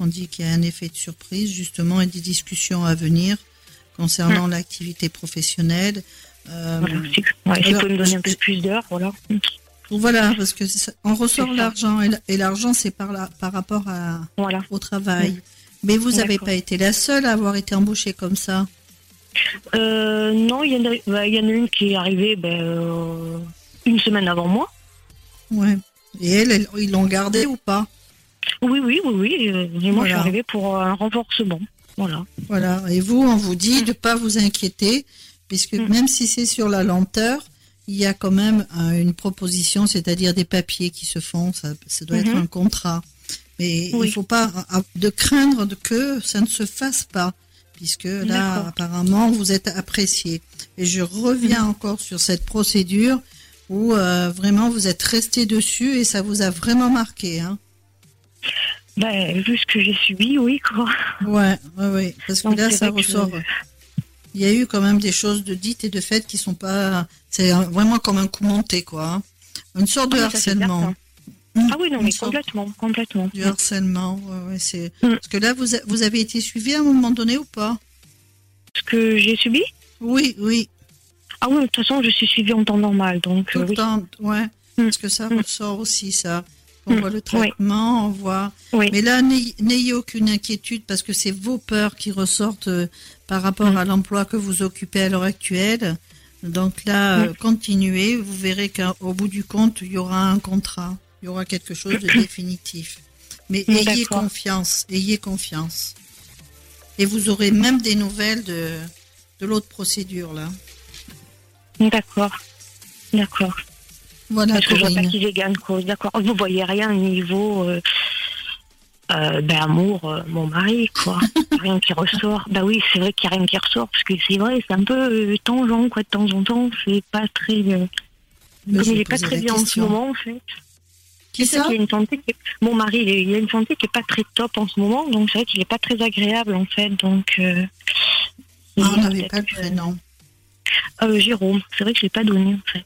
[0.00, 3.36] On dit qu'il y a un effet de surprise, justement, et des discussions à venir
[3.96, 6.02] concernant l'activité professionnelle.
[6.50, 7.00] Euh, Voilà.
[7.12, 9.12] Si, ouais, alors, pouvez me donner un peu plus d'heures, voilà.
[9.90, 13.10] voilà, parce que ça- on ressort l'argent, et la- et l'argent, c'est par,
[13.52, 14.60] rapport à, Voilà.
[14.70, 15.32] au travail.
[15.32, 15.40] Mm.
[15.82, 18.66] Mais vous n'avez pas été la seule à avoir été embauchée comme ça.
[19.74, 22.36] Euh, non, il y, en a- bah, il y en a une qui est arrivée
[22.36, 23.38] ben, euh,
[23.84, 24.72] une semaine avant moi.
[25.50, 25.76] Ouais.
[26.20, 27.86] Et elle, elle- ils l'ont gardée ou pas
[28.62, 29.48] Oui, oui, oui, oui.
[29.50, 30.18] euh, Et moi, je suis Voilà.
[30.20, 31.60] arrivée pour un renforcement.
[31.96, 32.24] Voilà.
[32.48, 32.82] Voilà.
[32.90, 35.04] Et vous, on vous dit de pas vous inquiéter,
[35.48, 35.88] puisque Mm.
[35.88, 37.42] même si c'est sur la lenteur,
[37.88, 41.52] il y a quand même euh, une proposition, c'est-à-dire des papiers qui se font.
[41.52, 42.42] Ça, ça doit être Mhm.
[42.42, 43.02] un contrat.
[43.58, 44.08] Mais Oui.
[44.08, 44.52] il faut pas
[44.94, 47.34] de craindre que ça ne se fasse pas,
[47.74, 50.40] puisque là, apparemment, vous êtes apprécié.
[50.76, 51.70] Et je reviens Mhm.
[51.70, 53.20] encore sur cette procédure
[53.68, 57.40] où euh, vraiment vous êtes resté dessus et ça vous a vraiment marqué.
[57.40, 57.58] Hein.
[58.96, 60.88] Ben, vu ce que j'ai subi, oui, quoi.
[61.24, 62.16] Ouais, ouais, ouais.
[62.26, 63.30] Parce que Donc, là, ça ressort.
[64.34, 66.54] Il y a eu quand même des choses de dites et de faites qui sont
[66.54, 67.06] pas.
[67.30, 69.06] C'est vraiment comme un coup monté, quoi.
[69.06, 69.22] hein.
[69.78, 70.94] Une sorte de Ah, c'est harcèlement.
[71.54, 73.30] Mmh, Ah oui, non, une mais complètement, complètement.
[73.32, 74.92] Du harcèlement, ouais, ouais, c'est.
[75.02, 75.10] Mm.
[75.14, 77.78] Parce que là, vous, a- vous avez été suivi à un moment donné ou pas?
[78.76, 79.62] Ce que j'ai subi?
[80.00, 80.68] Oui, oui.
[81.40, 83.68] Ah oui, de toute façon, je suis suivie en temps normal, donc Tout euh, le
[83.70, 83.76] oui.
[83.76, 84.44] temps, ouais.
[84.76, 84.84] Mm.
[84.84, 85.38] Parce que ça Mm.
[85.38, 86.44] ressort aussi, ça.
[86.86, 87.22] On Mm, voit le oui.
[87.22, 88.52] traitement, on voit.
[88.72, 88.88] Oui.
[88.92, 92.86] Mais là, n'ayez aucune inquiétude parce que c'est vos peurs qui ressortent euh,
[93.26, 95.96] par rapport à l'emploi que vous occupez à l'heure actuelle.
[96.42, 98.16] Donc là, euh, continuez.
[98.16, 100.96] Vous verrez qu'au bout du compte, il y aura un contrat.
[101.22, 103.00] Il y aura quelque chose de définitif.
[103.50, 104.86] Mais ayez confiance.
[104.88, 105.94] Ayez confiance.
[106.98, 108.70] Et vous aurez même des nouvelles de,
[109.40, 110.48] de l'autre procédure, là.
[111.80, 112.30] D'accord.
[113.12, 113.56] D'accord.
[114.30, 115.80] Voilà, Parce que je vois pas qui gagne, quoi.
[115.82, 116.10] D'accord.
[116.22, 117.80] Vous voyez rien au niveau euh,
[119.12, 121.18] euh, ben, amour, euh, mon mari, quoi.
[121.60, 122.44] rien qui ressort.
[122.50, 124.74] Bah oui, c'est vrai qu'il n'y a rien qui ressort, parce que c'est vrai, c'est
[124.74, 126.70] un peu tangent, quoi, de temps en temps.
[126.84, 127.62] C'est pas très.
[127.62, 127.88] comme
[128.66, 130.42] il vais est pas très bien en ce moment, en fait.
[131.32, 134.02] Qui ça a une santé qui- Mon mari, il, a une santé qui est pas
[134.02, 136.90] très top en ce moment, donc c'est vrai qu'il est pas très agréable en fait.
[136.90, 139.96] Donc, Ah, on n'avait pas le prénom.
[141.02, 142.84] Euh, Jérôme, c'est vrai que je l'ai pas donné en fait.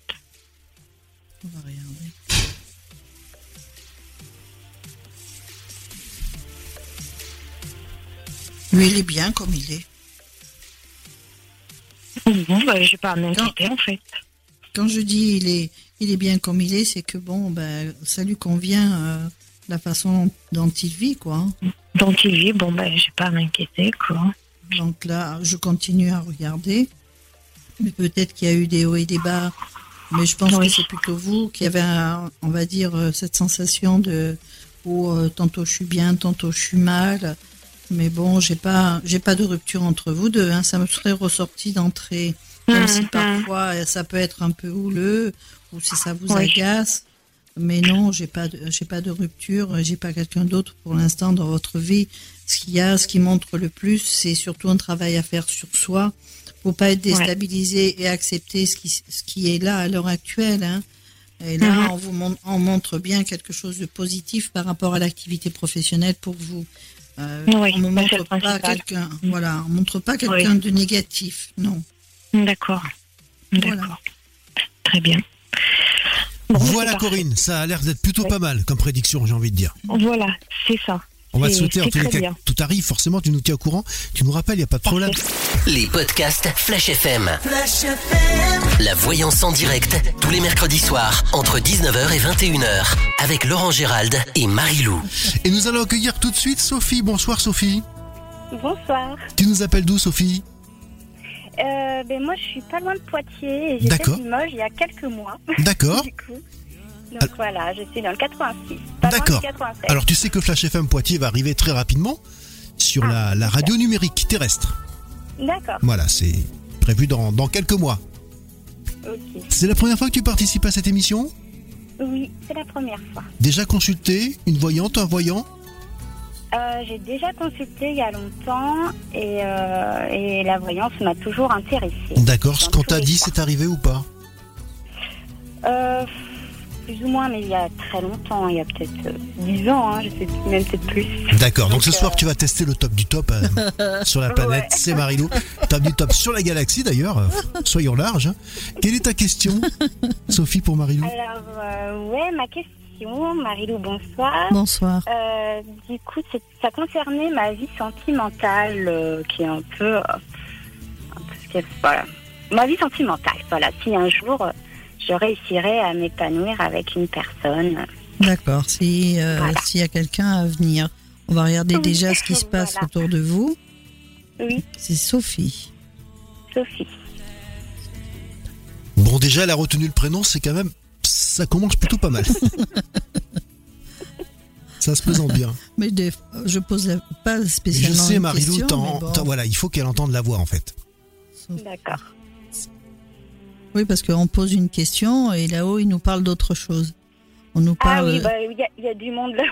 [1.44, 1.92] On va regarder.
[8.72, 9.86] Lui, il est bien comme il est.
[12.48, 14.00] Bon, bah, j'ai pas à m'inquiéter en fait.
[14.74, 17.94] Quand je dis il est, il est bien comme il est, c'est que bon, ben,
[18.04, 19.28] ça lui convient euh,
[19.68, 21.46] la façon dont il vit, quoi.
[21.94, 24.32] Donc il vit, bon, ben, j'ai pas à m'inquiéter quoi.
[24.78, 26.88] Donc là, je continue à regarder.
[27.82, 29.52] Mais peut-être qu'il y a eu des hauts et des bas.
[30.12, 30.68] Mais je pense Oui.
[30.68, 34.36] que c'est plutôt vous qui avez, un- on va dire, euh, cette sensation de
[34.84, 37.36] où euh, tantôt je suis bien, tantôt je suis mal.
[37.90, 40.50] Mais bon, j'ai pas, j'ai pas de rupture entre vous deux.
[40.50, 40.62] Hein.
[40.62, 42.34] Ça me serait ressorti d'entrée,
[42.68, 43.08] même si Mhm.
[43.08, 45.32] parfois euh, ça peut être un peu houleux
[45.72, 46.50] ou si ça vous Oui.
[46.52, 47.04] agace.
[47.58, 49.76] Mais non, j'ai pas, j'ai pas de rupture.
[49.82, 52.08] J'ai pas quelqu'un d'autre pour l'instant dans votre vie.
[52.46, 55.46] Ce qu'il y a, ce qui montre le plus, c'est surtout un travail à faire
[55.48, 56.12] sur soi
[56.62, 60.62] pour pas être déstabilisé et accepter ce qui, ce qui est là à l'heure actuelle.
[60.62, 60.82] Hein.
[61.44, 61.90] Et là, Mhm.
[61.90, 66.14] on vous mon- on montre bien quelque chose de positif par rapport à l'activité professionnelle
[66.20, 66.64] pour vous.
[67.18, 71.52] Euh, Oui, on ne c'est montre pas quelqu'un, voilà, on montre pas quelqu'un de négatif,
[71.58, 71.82] non.
[72.32, 72.82] D'accord.
[74.84, 75.18] Très bien.
[76.48, 76.94] Bon, Voilà.
[76.94, 78.28] Corinne, ça a l'air d'être plutôt Oui.
[78.28, 79.74] pas mal comme prédiction, j'ai envie de dire.
[79.84, 80.26] Voilà,
[80.66, 81.02] c'est ça.
[81.34, 82.36] On va te souhaiter en tous les cas bien.
[82.44, 84.76] tout arrive, forcément tu nous tiens au courant, tu nous rappelles, il n'y a pas
[84.76, 85.10] de problème.
[85.66, 87.30] Les podcasts Flash FM.
[88.80, 94.14] La voyance en direct, tous les mercredis soirs, entre 19h et 21h, avec Laurent Gérald
[94.34, 95.00] et Marie-Lou.
[95.44, 97.02] Et nous allons accueillir tout de suite Sophie.
[97.02, 97.82] Bonsoir Sophie.
[98.60, 99.16] Bonsoir.
[99.36, 100.42] Tu nous appelles d'où Sophie?
[101.58, 104.16] Euh, ben moi, je suis pas loin de Poitiers et j'ai fait D'accord.
[104.16, 105.38] Limoges il y a quelques mois.
[105.58, 106.04] D'accord.
[107.20, 108.76] Donc voilà, je suis dans le 86.
[109.00, 109.40] Pas loin D'accord.
[109.40, 109.90] du 87.
[109.90, 112.18] Alors tu sais que Flash FM Poitiers va arriver très rapidement
[112.76, 114.84] sur la, la radio numérique terrestre.
[115.38, 116.34] D'accord, Voilà, c'est
[116.80, 117.98] prévu dans, dans quelques mois.
[119.06, 119.18] ok.
[119.48, 121.30] C'est la première fois que tu participes à cette émission?
[122.00, 123.22] Oui, c'est la première fois.
[123.40, 125.46] Déjà consulté une voyante, un voyant?
[126.54, 128.74] Euh, j'ai déjà consulté il y a longtemps
[129.14, 131.94] et, euh, et la voyance m'a toujours intéressée.
[132.16, 134.04] D'accord, ce qu'on t'a dit, c'est arrivé ou pas?
[135.64, 136.04] Euh,
[136.84, 139.68] plus ou moins, mais il y a très longtemps, il y a peut-être euh, 10
[139.70, 141.06] ans, hein, je sais plus, même peut-être plus.
[141.38, 143.30] D'accord, donc, ce soir euh, tu vas tester le top du top
[143.80, 144.68] euh, sur la planète, Ouais.
[144.70, 145.28] c'est Marilou.
[145.68, 147.26] Top du top sur la galaxie d'ailleurs, euh,
[147.64, 148.30] soyons larges.
[148.80, 149.60] Quelle est ta question,
[150.28, 154.48] Sophie, pour Marilou Alors, euh, ouais, ma question, Marilou, bonsoir.
[154.50, 155.02] Bonsoir.
[155.08, 156.20] Euh, du coup,
[156.60, 160.02] ça concernait ma vie sentimentale, euh, qui est un peu, euh,
[161.16, 161.20] un
[161.52, 162.04] peu voilà,
[162.50, 163.38] ma vie sentimentale.
[163.48, 164.50] Voilà, si un jour euh,
[165.08, 167.86] je réussirais à m'épanouir avec une personne.
[168.20, 168.64] D'accord.
[168.68, 169.60] Si euh, Voilà.
[169.64, 170.88] s'il y a quelqu'un à venir,
[171.28, 172.86] on va regarder Oui, déjà ce qui se passe voilà.
[172.86, 173.56] autour de vous.
[174.40, 175.72] Oui, C'est Sophie.
[176.54, 176.86] Sophie.
[178.96, 180.70] Bon, déjà, elle a retenu le prénom, c'est quand même.
[181.02, 182.24] Ça commence plutôt pas mal.
[184.80, 185.54] ça se présente bien.
[185.78, 186.12] Mais des-
[186.44, 188.66] je pose la- pas Je spécialement sais, mais bon.
[188.66, 190.74] t'en- voilà, il faut qu'elle entende la voix en fait.
[191.48, 192.02] D'accord.
[193.74, 196.94] Oui, parce qu'on pose une question et là-haut, il nous parle d'autre chose.
[197.54, 199.44] On nous Ah parle, oui, bah, il y, a- il y a du monde là.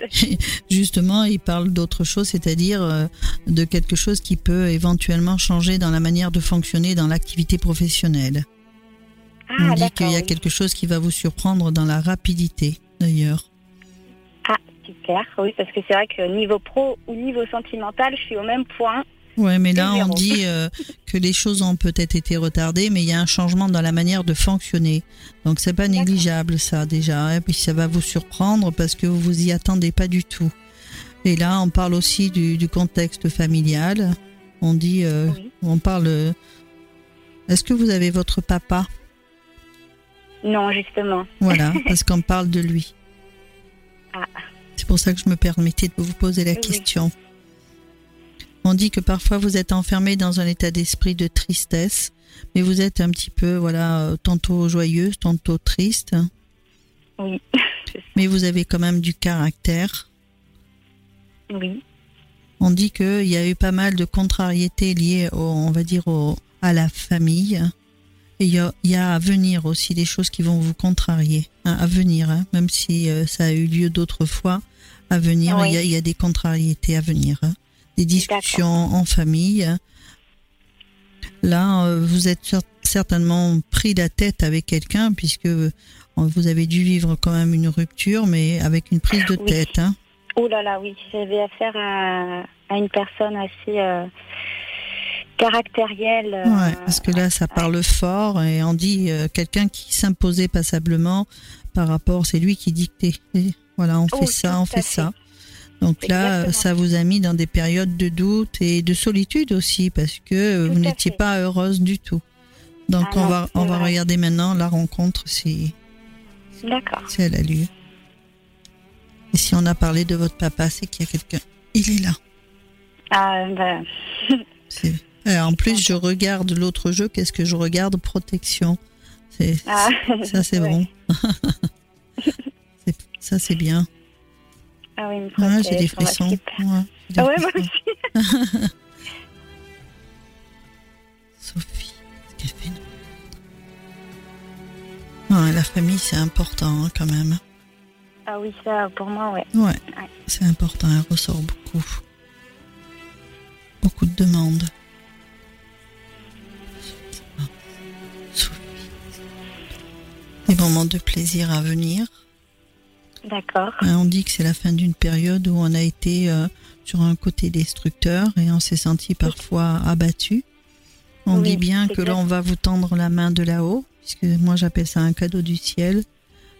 [0.70, 3.06] justement, il parle d'autre chose, c'est-à-dire euh,
[3.46, 8.44] de quelque chose qui peut éventuellement changer dans la manière de fonctionner dans l'activité professionnelle.
[9.50, 10.26] Ah, On dit qu'il y a oui.
[10.26, 13.44] quelque chose qui va vous surprendre dans la rapidité, d'ailleurs.
[14.48, 14.56] Ah,
[14.86, 15.20] super.
[15.36, 18.64] Oui, parce que c'est vrai que niveau pro ou niveau sentimental, je suis au même
[18.78, 19.02] point.
[19.38, 20.68] Ouais, mais là, Et on dit euh,
[21.06, 23.92] que les choses ont peut-être été retardées, mais il y a un changement dans la
[23.92, 25.02] manière de fonctionner.
[25.46, 27.26] Donc, c'est pas négligeable, ça, déjà.
[27.28, 27.40] hein.
[27.40, 30.50] Puis, ça va vous surprendre parce que vous vous y attendez pas du tout.
[31.24, 34.14] Et là, on parle aussi du, du contexte familial.
[34.60, 35.50] On dit, euh, Oui.
[35.62, 36.06] on parle.
[36.08, 36.32] euh,
[37.48, 38.86] Est-ce que vous avez votre papa?
[40.44, 41.26] Non, justement.
[41.40, 42.94] Voilà, parce qu'on parle de lui.
[44.12, 44.26] Ah.
[44.76, 46.60] C'est pour ça que je me permettais de vous poser la Oui.
[46.60, 47.10] question.
[48.64, 52.12] On dit que parfois vous êtes enfermé dans un état d'esprit de tristesse,
[52.54, 56.14] mais vous êtes un petit peu, voilà, euh, tantôt joyeuse, tantôt triste,
[57.18, 57.40] Oui.
[58.16, 60.08] mais vous avez quand même du caractère.
[61.52, 61.82] Oui.
[62.60, 66.06] On dit qu'il y a eu pas mal de contrariétés liées, au, on va dire,
[66.06, 67.60] au, à la famille.
[68.38, 71.76] Et il y y a à venir aussi des choses qui vont vous contrarier, hein,
[71.78, 74.62] à venir, hein, même si euh, ça a eu lieu d'autres fois.
[75.10, 75.72] À venir, Oui.
[75.74, 77.54] il, y y a des contrariétés à venir, hein.
[77.96, 79.68] Des discussions en famille.
[81.42, 85.48] Là, euh, vous êtes cer- certainement pris la tête avec quelqu'un puisque
[86.16, 89.46] vous avez dû vivre quand même une rupture, mais avec une prise de Oui.
[89.46, 89.78] tête.
[89.78, 89.94] Hein.
[90.36, 94.06] Oh là là, oui, j'avais affaire à, à une personne assez euh,
[95.36, 96.32] caractérielle.
[96.34, 100.48] euh, Ouais, parce que là, ça parle fort et on dit euh, quelqu'un qui s'imposait
[100.48, 101.26] passablement
[101.74, 103.12] par rapport, c'est lui qui dictait.
[103.34, 104.82] Et voilà, on Oh, fait ça, on fait.
[104.82, 105.12] ça.
[105.82, 106.52] Donc là, Exactement.
[106.62, 110.34] ça vous a mis dans des périodes de doute et de solitude aussi parce que
[110.34, 111.16] euh, Tout vous n'étiez fait.
[111.16, 112.20] pas heureuse du tout.
[112.88, 115.74] Donc Ah on non, va on va regarder maintenant la rencontre si
[116.62, 117.02] D'accord.
[117.10, 117.66] si elle a lieu.
[119.34, 121.40] Et si on a parlé de votre papa, c'est qu'il y a quelqu'un.
[121.74, 122.12] Il est là.
[123.10, 123.84] Ah, ben,
[124.68, 124.94] C'est-
[125.28, 127.06] Euh, en plus, je regarde l'autre jeu.
[127.08, 127.96] Qu'est-ce que je regarde?
[127.96, 128.76] Protection.
[129.30, 129.88] C'est ah,
[130.24, 130.68] ça, c'est ouais.
[130.70, 130.86] bon.
[132.84, 133.86] C'est- ça, c'est bien.
[134.96, 136.28] Ah oui, une j'ai des frissons.
[136.28, 136.38] Ouais,
[137.10, 137.70] des Ah ouais, moi aussi.
[141.40, 141.92] Sophie,
[142.38, 142.80] qu'est-ce qu'elle fait
[145.30, 147.38] Ouais, La famille, c'est important hein, quand même.
[148.26, 149.46] Ah oui, ça, pour moi, ouais.
[149.54, 149.76] Ouais,
[150.26, 150.88] c'est important.
[150.90, 151.84] Elle ressort beaucoup.
[153.82, 154.62] Beaucoup de demandes.
[158.34, 158.52] Sophie.
[160.48, 162.06] Des moments de plaisir à venir.
[163.28, 163.72] D'accord.
[163.80, 166.48] Hein, On dit que c'est la fin d'une période où on a été euh,
[166.84, 170.44] sur un côté destructeur et on s'est senti parfois abattu.
[171.26, 172.18] On Oui, dit bien que là, clair.
[172.18, 175.56] on va vous tendre la main de là-haut, puisque moi j'appelle ça un cadeau du
[175.56, 176.02] ciel,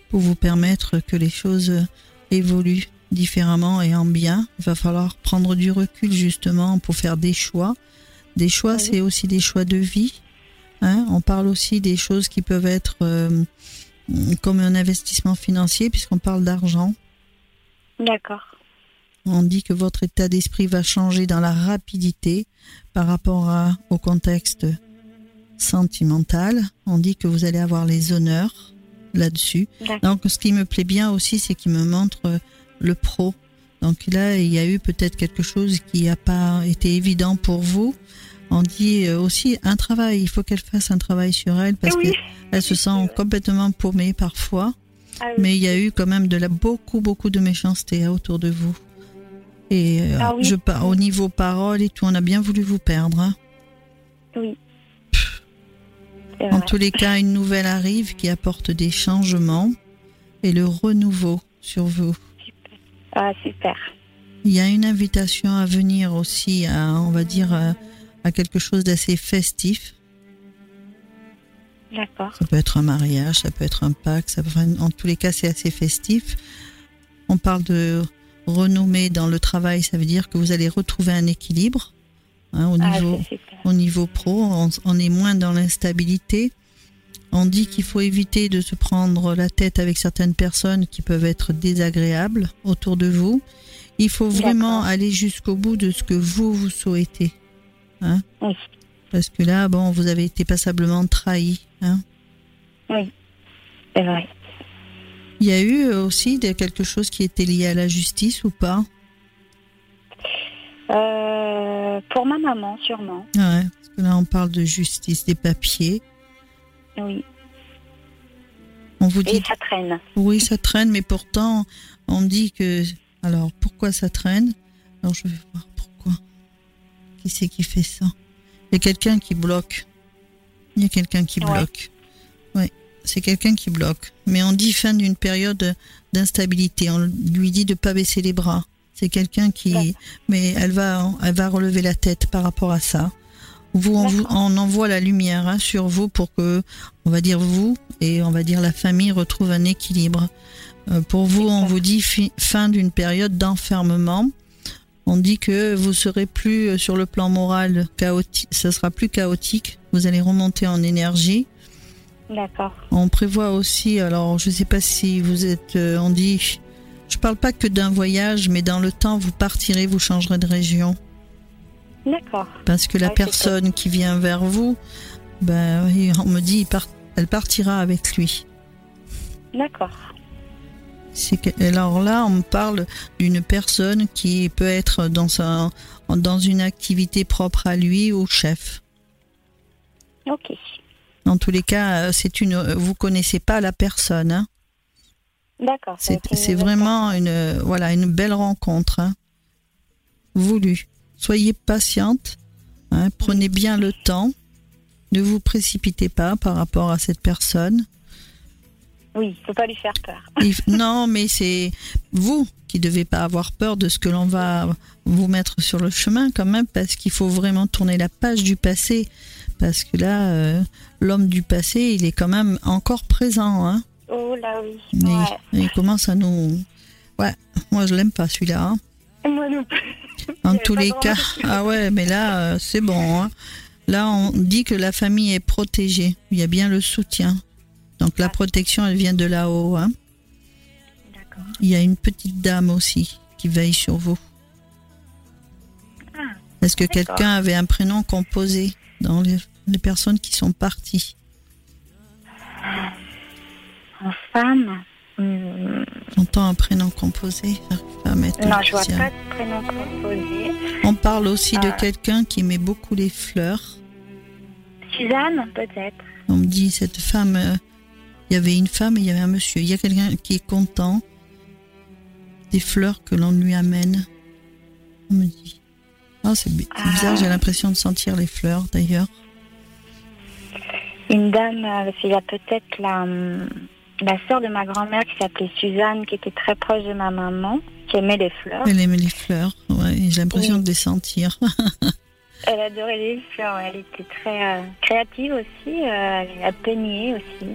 [0.09, 1.85] pour vous permettre que les choses
[2.31, 4.47] évoluent différemment et en bien.
[4.61, 7.75] Il va falloir prendre du recul justement pour faire des choix.
[8.37, 8.81] Des choix, Oui.
[8.81, 10.15] c'est aussi des choix de vie.
[10.81, 13.45] Hein, on parle aussi des choses qui peuvent être euh,
[14.41, 16.95] comme un investissement financier, puisqu'on parle d'argent.
[17.99, 18.43] D'accord.
[19.25, 22.47] On dit que votre état d'esprit va changer dans la rapidité
[22.93, 24.67] par rapport à- au contexte
[25.59, 26.63] sentimental.
[26.87, 28.73] On dit que vous allez avoir les honneurs
[29.15, 29.69] là-dessus.
[30.03, 32.39] Donc, ce qui me plaît bien aussi, c'est qu'il me montre euh,
[32.81, 33.35] le pro.
[33.81, 37.61] Donc là, il y a eu peut-être quelque chose qui n'a pas été évident pour
[37.61, 37.95] vous.
[38.55, 40.21] On dit euh, aussi un travail.
[40.21, 42.13] Il faut qu'elle fasse un travail sur elle parce oui.
[42.51, 44.75] qu'elle se sent complètement paumée parfois.
[45.21, 45.35] Ah oui.
[45.43, 48.51] Mais il y a eu quand même de la beaucoup beaucoup de méchanceté autour de
[48.51, 48.77] vous.
[49.71, 50.45] Et euh, Ah oui.
[50.45, 53.21] je au niveau parole et tout, on a bien voulu vous perdre.
[53.21, 53.35] hein.
[54.37, 54.57] Oui.
[56.51, 59.71] En tous les cas, une nouvelle arrive qui apporte des changements
[60.43, 62.17] et le renouveau sur vous.
[63.15, 63.77] Ah, super.
[64.45, 67.53] Il y a une invitation à venir aussi à, on va dire,
[68.25, 69.95] à, quelque chose d'assez festif.
[71.95, 72.35] D'accord.
[72.39, 75.17] Ça peut être un mariage, ça peut être un pacte, ça peut, en tous les
[75.17, 76.37] cas, c'est assez festif.
[77.29, 78.03] On parle de
[78.47, 81.93] renommée dans le travail, ça veut dire que vous allez retrouver un équilibre
[82.53, 83.21] hein, au, Ah, niveau,
[83.65, 84.43] au niveau pro.
[84.43, 86.53] On, on est moins dans l'instabilité.
[87.31, 91.25] On dit qu'il faut éviter de se prendre la tête avec certaines personnes qui peuvent
[91.25, 93.41] être désagréables autour de vous.
[93.99, 97.33] Il faut vraiment aller jusqu'au bout de ce que vous vous souhaitez.
[98.03, 98.55] Hein Oui.
[99.11, 101.61] Parce que là, bon, vous avez été passablement trahi.
[101.81, 102.01] Hein
[102.89, 104.29] C'est vrai.
[105.41, 108.85] Il y a eu aussi quelque chose qui était lié à la justice ou pas
[110.91, 113.27] Euh, pour ma maman, sûrement.
[113.37, 116.03] Ouais, parce que là on parle de justice, des papiers.
[116.99, 117.25] Oui.
[119.01, 119.99] On vous Et dit ça traîne.
[120.17, 121.65] oui, ça traîne, mais pourtant
[122.09, 122.83] on dit que
[123.23, 124.53] alors pourquoi ça traîne?
[125.03, 125.67] Alors je vais voir.
[127.23, 128.07] Qui c'est qui fait ça
[128.71, 129.87] Il y a quelqu'un qui bloque.
[130.77, 131.51] Il y a quelqu'un qui Ouais.
[131.53, 131.91] bloque.
[132.55, 132.71] Ouais,
[133.05, 134.13] c'est quelqu'un qui bloque.
[134.27, 135.75] Mais on dit fin d'une période
[136.13, 136.91] d'instabilité.
[136.91, 138.65] On lui dit de pas baisser les bras.
[138.95, 139.95] C'est quelqu'un qui,
[140.29, 143.11] mais elle va, elle va relever la tête par rapport à ça.
[143.75, 144.37] Vous, on, vous, D'accord.
[144.37, 146.63] on envoie la lumière hein, sur vous pour que,
[147.07, 150.29] on va dire vous et on va dire la famille retrouve un équilibre.
[150.91, 154.31] Euh, pour vous, on vous dit fi- fin d'une période d'enfermement.
[155.07, 159.09] On dit que vous serez plus euh, sur le plan moral chaotique, ça sera plus
[159.09, 159.79] chaotique.
[159.93, 161.47] Vous allez remonter en énergie.
[162.31, 162.73] D'accord.
[162.91, 166.61] On prévoit aussi, alors je sais pas si vous êtes, euh, on dit,
[167.09, 170.47] je parle pas que d'un voyage, mais dans le temps vous partirez, vous changerez de
[170.47, 170.95] région,
[172.07, 172.47] D'accord.
[172.65, 174.77] parce que la personne qui vient vers vous,
[175.43, 175.91] ben,
[176.25, 178.47] on me dit, part- elle partira avec lui.
[179.53, 179.91] D'accord.
[181.61, 182.87] Alors là, on parle
[183.19, 185.71] d'une personne qui peut être dans sa,
[186.09, 188.83] dans une activité propre à lui ou chef.
[190.27, 190.53] Ok.
[191.25, 194.47] Dans tous les cas, euh, c'est une, vous connaissez pas la personne, hein.
[195.61, 195.97] D'accord.
[195.99, 198.99] C'est vraiment une, euh, voilà, une belle rencontre.
[198.99, 199.15] hein.
[200.35, 200.89] Voulue.
[201.17, 202.39] Soyez patiente.
[202.91, 204.33] hein, prenez bien le temps.
[205.13, 207.87] ne vous précipitez pas par rapport à cette personne.
[209.15, 210.23] Oui, faut pas lui faire peur.
[210.67, 211.71] Non, mais c'est
[212.13, 214.69] vous qui devez pas avoir peur de ce que l'on va
[215.05, 218.57] vous mettre sur le chemin quand même, parce qu'il faut vraiment tourner la page du
[218.57, 219.09] passé,
[219.59, 220.63] parce que là, euh,
[221.01, 223.83] l'homme du passé, il est quand même encore présent, hein.
[224.09, 224.79] Oh là oui.
[224.95, 225.37] Mais Ouais.
[225.53, 226.63] il commence à nous.
[227.19, 227.35] Ouais,
[227.71, 228.63] moi je l'aime pas celui-là.
[228.63, 228.77] hein.
[229.29, 229.79] Moi non plus.
[230.45, 233.23] En tous les cas, ah ouais, mais là, euh, c'est bon.
[233.23, 233.31] hein.
[233.89, 236.17] Là, on dit que la famille est protégée.
[236.31, 237.37] Il y a bien le soutien.
[238.03, 239.77] Donc la protection, elle vient de là-haut.
[239.77, 239.89] hein.
[241.15, 241.45] D'accord.
[241.61, 244.19] Il y a une petite dame aussi qui veille sur vous.
[246.19, 249.37] Ah, Est-ce que quelqu'un avait un prénom composé dans les,
[249.69, 251.15] les personnes qui sont parties?
[254.05, 254.83] En femme.
[255.19, 255.85] hmm,
[256.17, 257.61] J'entends un prénom composé.
[258.05, 260.51] à mettre Non, je vois pas de prénom composé.
[260.83, 261.73] On parle aussi de Ah.
[261.73, 263.77] quelqu'un qui met beaucoup les fleurs.
[264.97, 266.05] Suzanne, peut-être.
[266.29, 267.55] On me dit, cette femme, euh,
[268.33, 269.61] il y avait une femme et il y avait un monsieur.
[269.61, 271.03] Il y a quelqu'un qui est content
[272.51, 274.07] des fleurs que l'on lui amène.
[275.11, 275.61] On me dit.
[276.25, 277.21] Ah, c'est bi- c'est bizarre, Ah.
[277.21, 279.07] j'ai l'impression de sentir les fleurs d'ailleurs.
[281.11, 283.49] Une dame, euh, qu'il y a peut-être la, hum,
[284.01, 287.59] la sœur de ma grand-mère qui s'appelait Suzanne, qui était très proche de ma maman,
[287.89, 288.65] qui aimait les fleurs.
[288.67, 290.63] Elle aimait les fleurs, ouais, j'ai l'impression Oui.
[290.63, 291.39] de les sentir.
[292.47, 297.47] Elle adorait les fleurs, elle était très euh, créative aussi, euh, elle peignait aussi,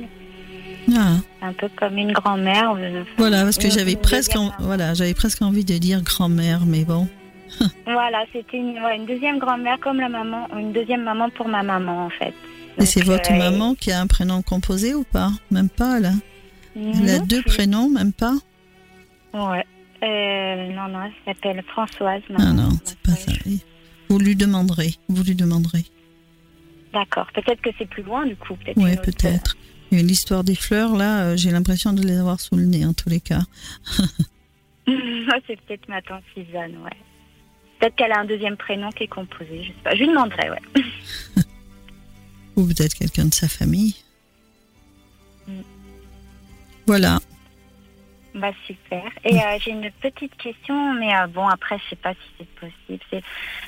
[0.96, 2.72] Ah, un peu comme une grand-mère.
[2.78, 6.66] euh, voilà, parce que Une- j'avais presque, en- voilà, j'avais presque envie de dire grand-mère,
[6.66, 7.08] mais bon.
[7.86, 11.64] Voilà, c'était une, ouais, une deuxième grand-mère comme la maman, une deuxième maman pour ma
[11.64, 12.34] maman en fait.
[12.80, 15.32] Et c'est votre euh, maman qui a un prénom composé ou pas?
[15.52, 16.12] Même pas, là.
[16.76, 18.34] Elle a deux prénoms, même pas?
[19.34, 19.66] Ouais.
[20.04, 22.22] Euh, non, non, elle s'appelle Françoise.
[22.38, 23.32] Ah non, c'est pas ça.
[24.10, 25.86] Vous lui demanderez, vous lui demanderez.
[26.94, 27.28] D'accord.
[27.34, 28.54] Peut-être que c'est plus loin du coup.
[28.76, 29.58] Oui, peut-être.
[29.92, 32.94] Et l'histoire des fleurs, là, euh, j'ai l'impression de les avoir sous le nez, en
[32.94, 33.42] tous les cas.
[34.88, 34.94] Ouais,
[35.48, 36.92] c'est peut-être ma tante Suzanne, ouais.
[37.80, 39.92] Peut-être qu'elle a un deuxième prénom qui est composé, je sais pas.
[39.94, 40.62] Je lui demanderai, ouais.
[42.56, 43.96] Ou peut-être quelqu'un de sa famille.
[45.48, 45.62] Mm.
[46.88, 47.20] Voilà.
[48.36, 49.04] Bah super.
[49.24, 52.48] Et euh, j'ai une petite question, mais euh, bon après je sais pas si c'est
[52.60, 53.26] possible.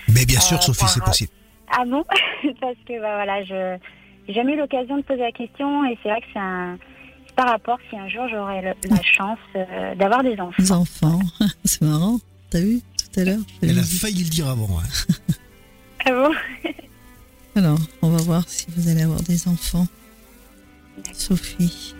[0.09, 1.31] Mais bien sûr, Euh, Sophie, par- c'est possible.
[1.71, 2.03] ah bon?
[2.61, 3.77] Parce que bah voilà, je
[4.27, 6.77] j'ai jamais eu l'occasion de poser la question et c'est vrai que c'est un
[7.27, 10.55] c'est par rapport si un jour j'aurais le- la chance euh, d'avoir des enfants.
[10.59, 11.19] Les enfants.
[11.65, 12.19] c'est marrant.
[12.49, 12.79] T'as vu
[13.13, 13.39] tout à l'heure?
[13.61, 14.79] Elle a failli le dire avant.
[14.79, 15.13] hein.
[16.05, 16.33] Ah bon?
[17.55, 19.85] Alors, on va voir si vous allez avoir des enfants.
[21.13, 21.93] Sophie.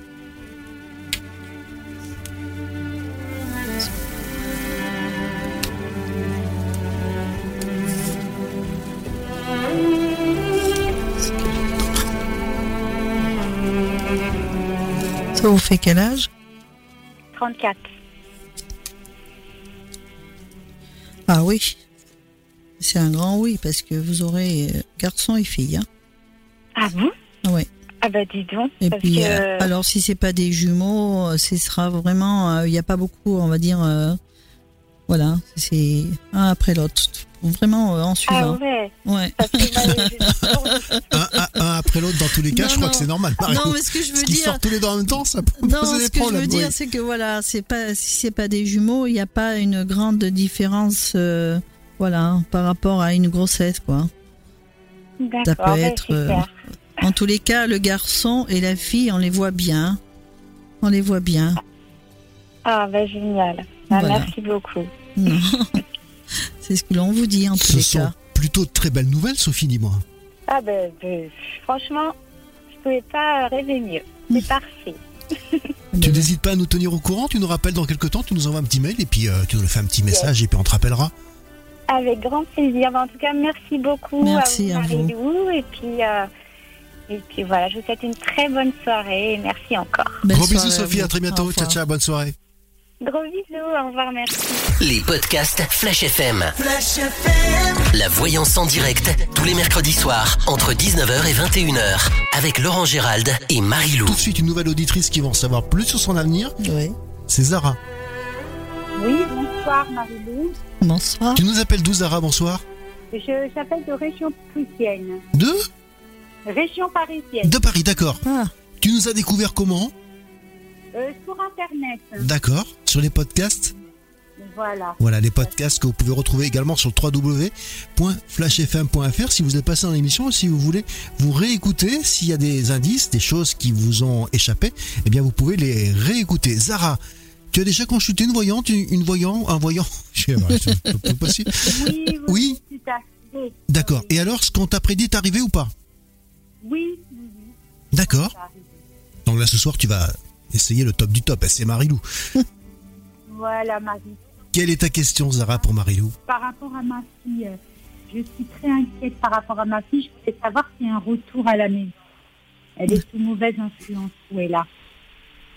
[15.40, 16.30] Ça vous fait quel âge?
[17.38, 17.78] 34.
[21.30, 21.78] Ah oui.
[22.82, 25.78] C'est un grand oui parce que vous aurez euh, garçon et fille.
[25.78, 25.84] Hein.
[26.76, 27.10] Ah bon
[27.54, 27.66] ouais.
[28.02, 28.70] Ah bah dis donc.
[28.82, 32.58] Et parce puis, que, euh, alors si c'est pas des jumeaux, euh, ce sera vraiment,
[32.58, 34.16] euh, il n'y a pas beaucoup, on va dire, euh,
[35.08, 37.02] voilà, c'est un après l'autre,
[37.42, 38.58] vraiment euh, en ah suivant.
[38.58, 38.92] ouais.
[39.06, 39.34] Ouais.
[41.12, 42.92] Un, un- un après l'autre, dans tous les cas, Non, je crois non.
[42.92, 43.36] que c'est normal.
[43.42, 45.06] Non, mais ce que je veux Parce qu'ils dire, sortent tous les deux en même
[45.06, 46.42] temps, ça peut non, poser ce des que je problèmes.
[46.42, 49.26] veux dire, c'est que voilà, c'est pas, si c'est pas des jumeaux, il n'y a
[49.26, 51.60] pas une grande différence, euh,
[51.98, 54.08] voilà, par rapport à une grossesse, quoi.
[55.20, 56.30] Ça D'accord, peut ouais, être, euh.
[57.02, 59.98] En tous les cas, le garçon et la fille, on les voit bien,
[60.82, 61.56] on les voit bien.
[62.66, 63.66] Ah bah génial.
[63.90, 64.20] Ah, Voilà.
[64.20, 64.86] Merci beaucoup.
[66.70, 68.14] C'est ce que l'on vous dit en tous Ce les sont cas.
[68.34, 69.92] plutôt de très belles nouvelles, Sophie, dis-moi.
[70.48, 71.30] Ah ben, ben,
[71.64, 72.14] franchement,
[72.72, 74.02] je pouvais pas rêver mieux.
[74.32, 74.96] C'est parfait.
[76.02, 78.34] Tu n'hésites pas à nous tenir au courant, tu nous rappelles dans quelques temps, tu
[78.34, 80.48] nous envoies un petit mail et puis euh, tu nous fais un petit message et
[80.48, 81.12] puis on te rappellera.
[81.90, 82.90] Avec grand plaisir.
[82.96, 85.00] En tout cas, merci beaucoup Merci à à vous.
[85.00, 85.50] Marie-Lou.
[85.50, 86.26] Et puis, euh,
[87.10, 90.06] et puis voilà, je vous souhaite une très bonne soirée et merci encore.
[90.24, 91.06] Belle Gros bisous soirée Sophie, vous.
[91.06, 91.52] à très Au bientôt.
[91.52, 92.34] Ciao, ciao, bonne soirée.
[93.02, 94.38] Gros bisous, au revoir, merci.
[94.82, 96.44] Les podcasts Flash FM.
[97.94, 103.30] La voyance en direct, tous les mercredis soirs, entre 19h et 21h, avec Laurent Gérald
[103.50, 104.06] et Marie-Lou.
[104.06, 106.92] Tout de suite, une nouvelle auditrice qui va en savoir plus sur son avenir, Oui.
[107.26, 107.78] c'est Zara.
[109.02, 110.52] Oui, bonsoir Marie-Lou.
[110.82, 111.36] Bonsoir.
[111.36, 112.60] Tu nous appelles d'où Zara, bonsoir?
[113.14, 115.20] Je j'appelle de région parisienne.
[115.36, 115.52] De?
[116.46, 117.50] Région parisienne.
[117.50, 118.18] De Paris, d'accord.
[118.28, 118.44] Ah,
[118.82, 119.90] Tu nous as découvert comment?
[120.96, 122.00] Euh, sur Internet.
[122.26, 122.66] D'accord.
[122.86, 123.76] Sur les podcasts
[124.56, 124.96] Voilà.
[125.00, 129.94] Voilà, les podcasts que vous pouvez retrouver également sur www.flashfm.fr si vous êtes passé dans
[129.94, 130.84] l'émission, si vous voulez
[131.20, 134.74] vous réécouter, s'il y a des indices, des choses qui vous ont échappé,
[135.06, 136.56] eh bien vous pouvez les réécouter.
[136.56, 136.98] Zara,
[137.52, 140.48] tu as déjà consulté une voyante, une, voyant, un voyant Je sais pas,
[141.20, 141.52] possible.
[141.88, 142.62] Oui, oui,
[143.34, 143.54] Oui.
[143.68, 144.04] D'accord.
[144.10, 145.68] Et alors, ce qu'on t'a prédit est arrivé ou pas?
[146.64, 147.18] Oui, oui,
[147.94, 148.34] D'accord.
[149.26, 150.12] Donc là, ce soir, tu vas
[150.54, 151.44] essayer le top du top.
[151.48, 152.00] C'est Marilou.
[153.32, 154.18] Voilà, Marie.
[154.52, 156.12] Quelle est ta question, Zara, pour Marilou?
[156.28, 157.56] Par rapport à ma fille, euh,
[158.14, 160.10] je suis très inquiète par rapport à ma fille.
[160.10, 161.92] Je voulais savoir s'il y a un retour à la maison.
[162.76, 164.12] Elle est sous mauvaise influence.
[164.32, 164.68] Là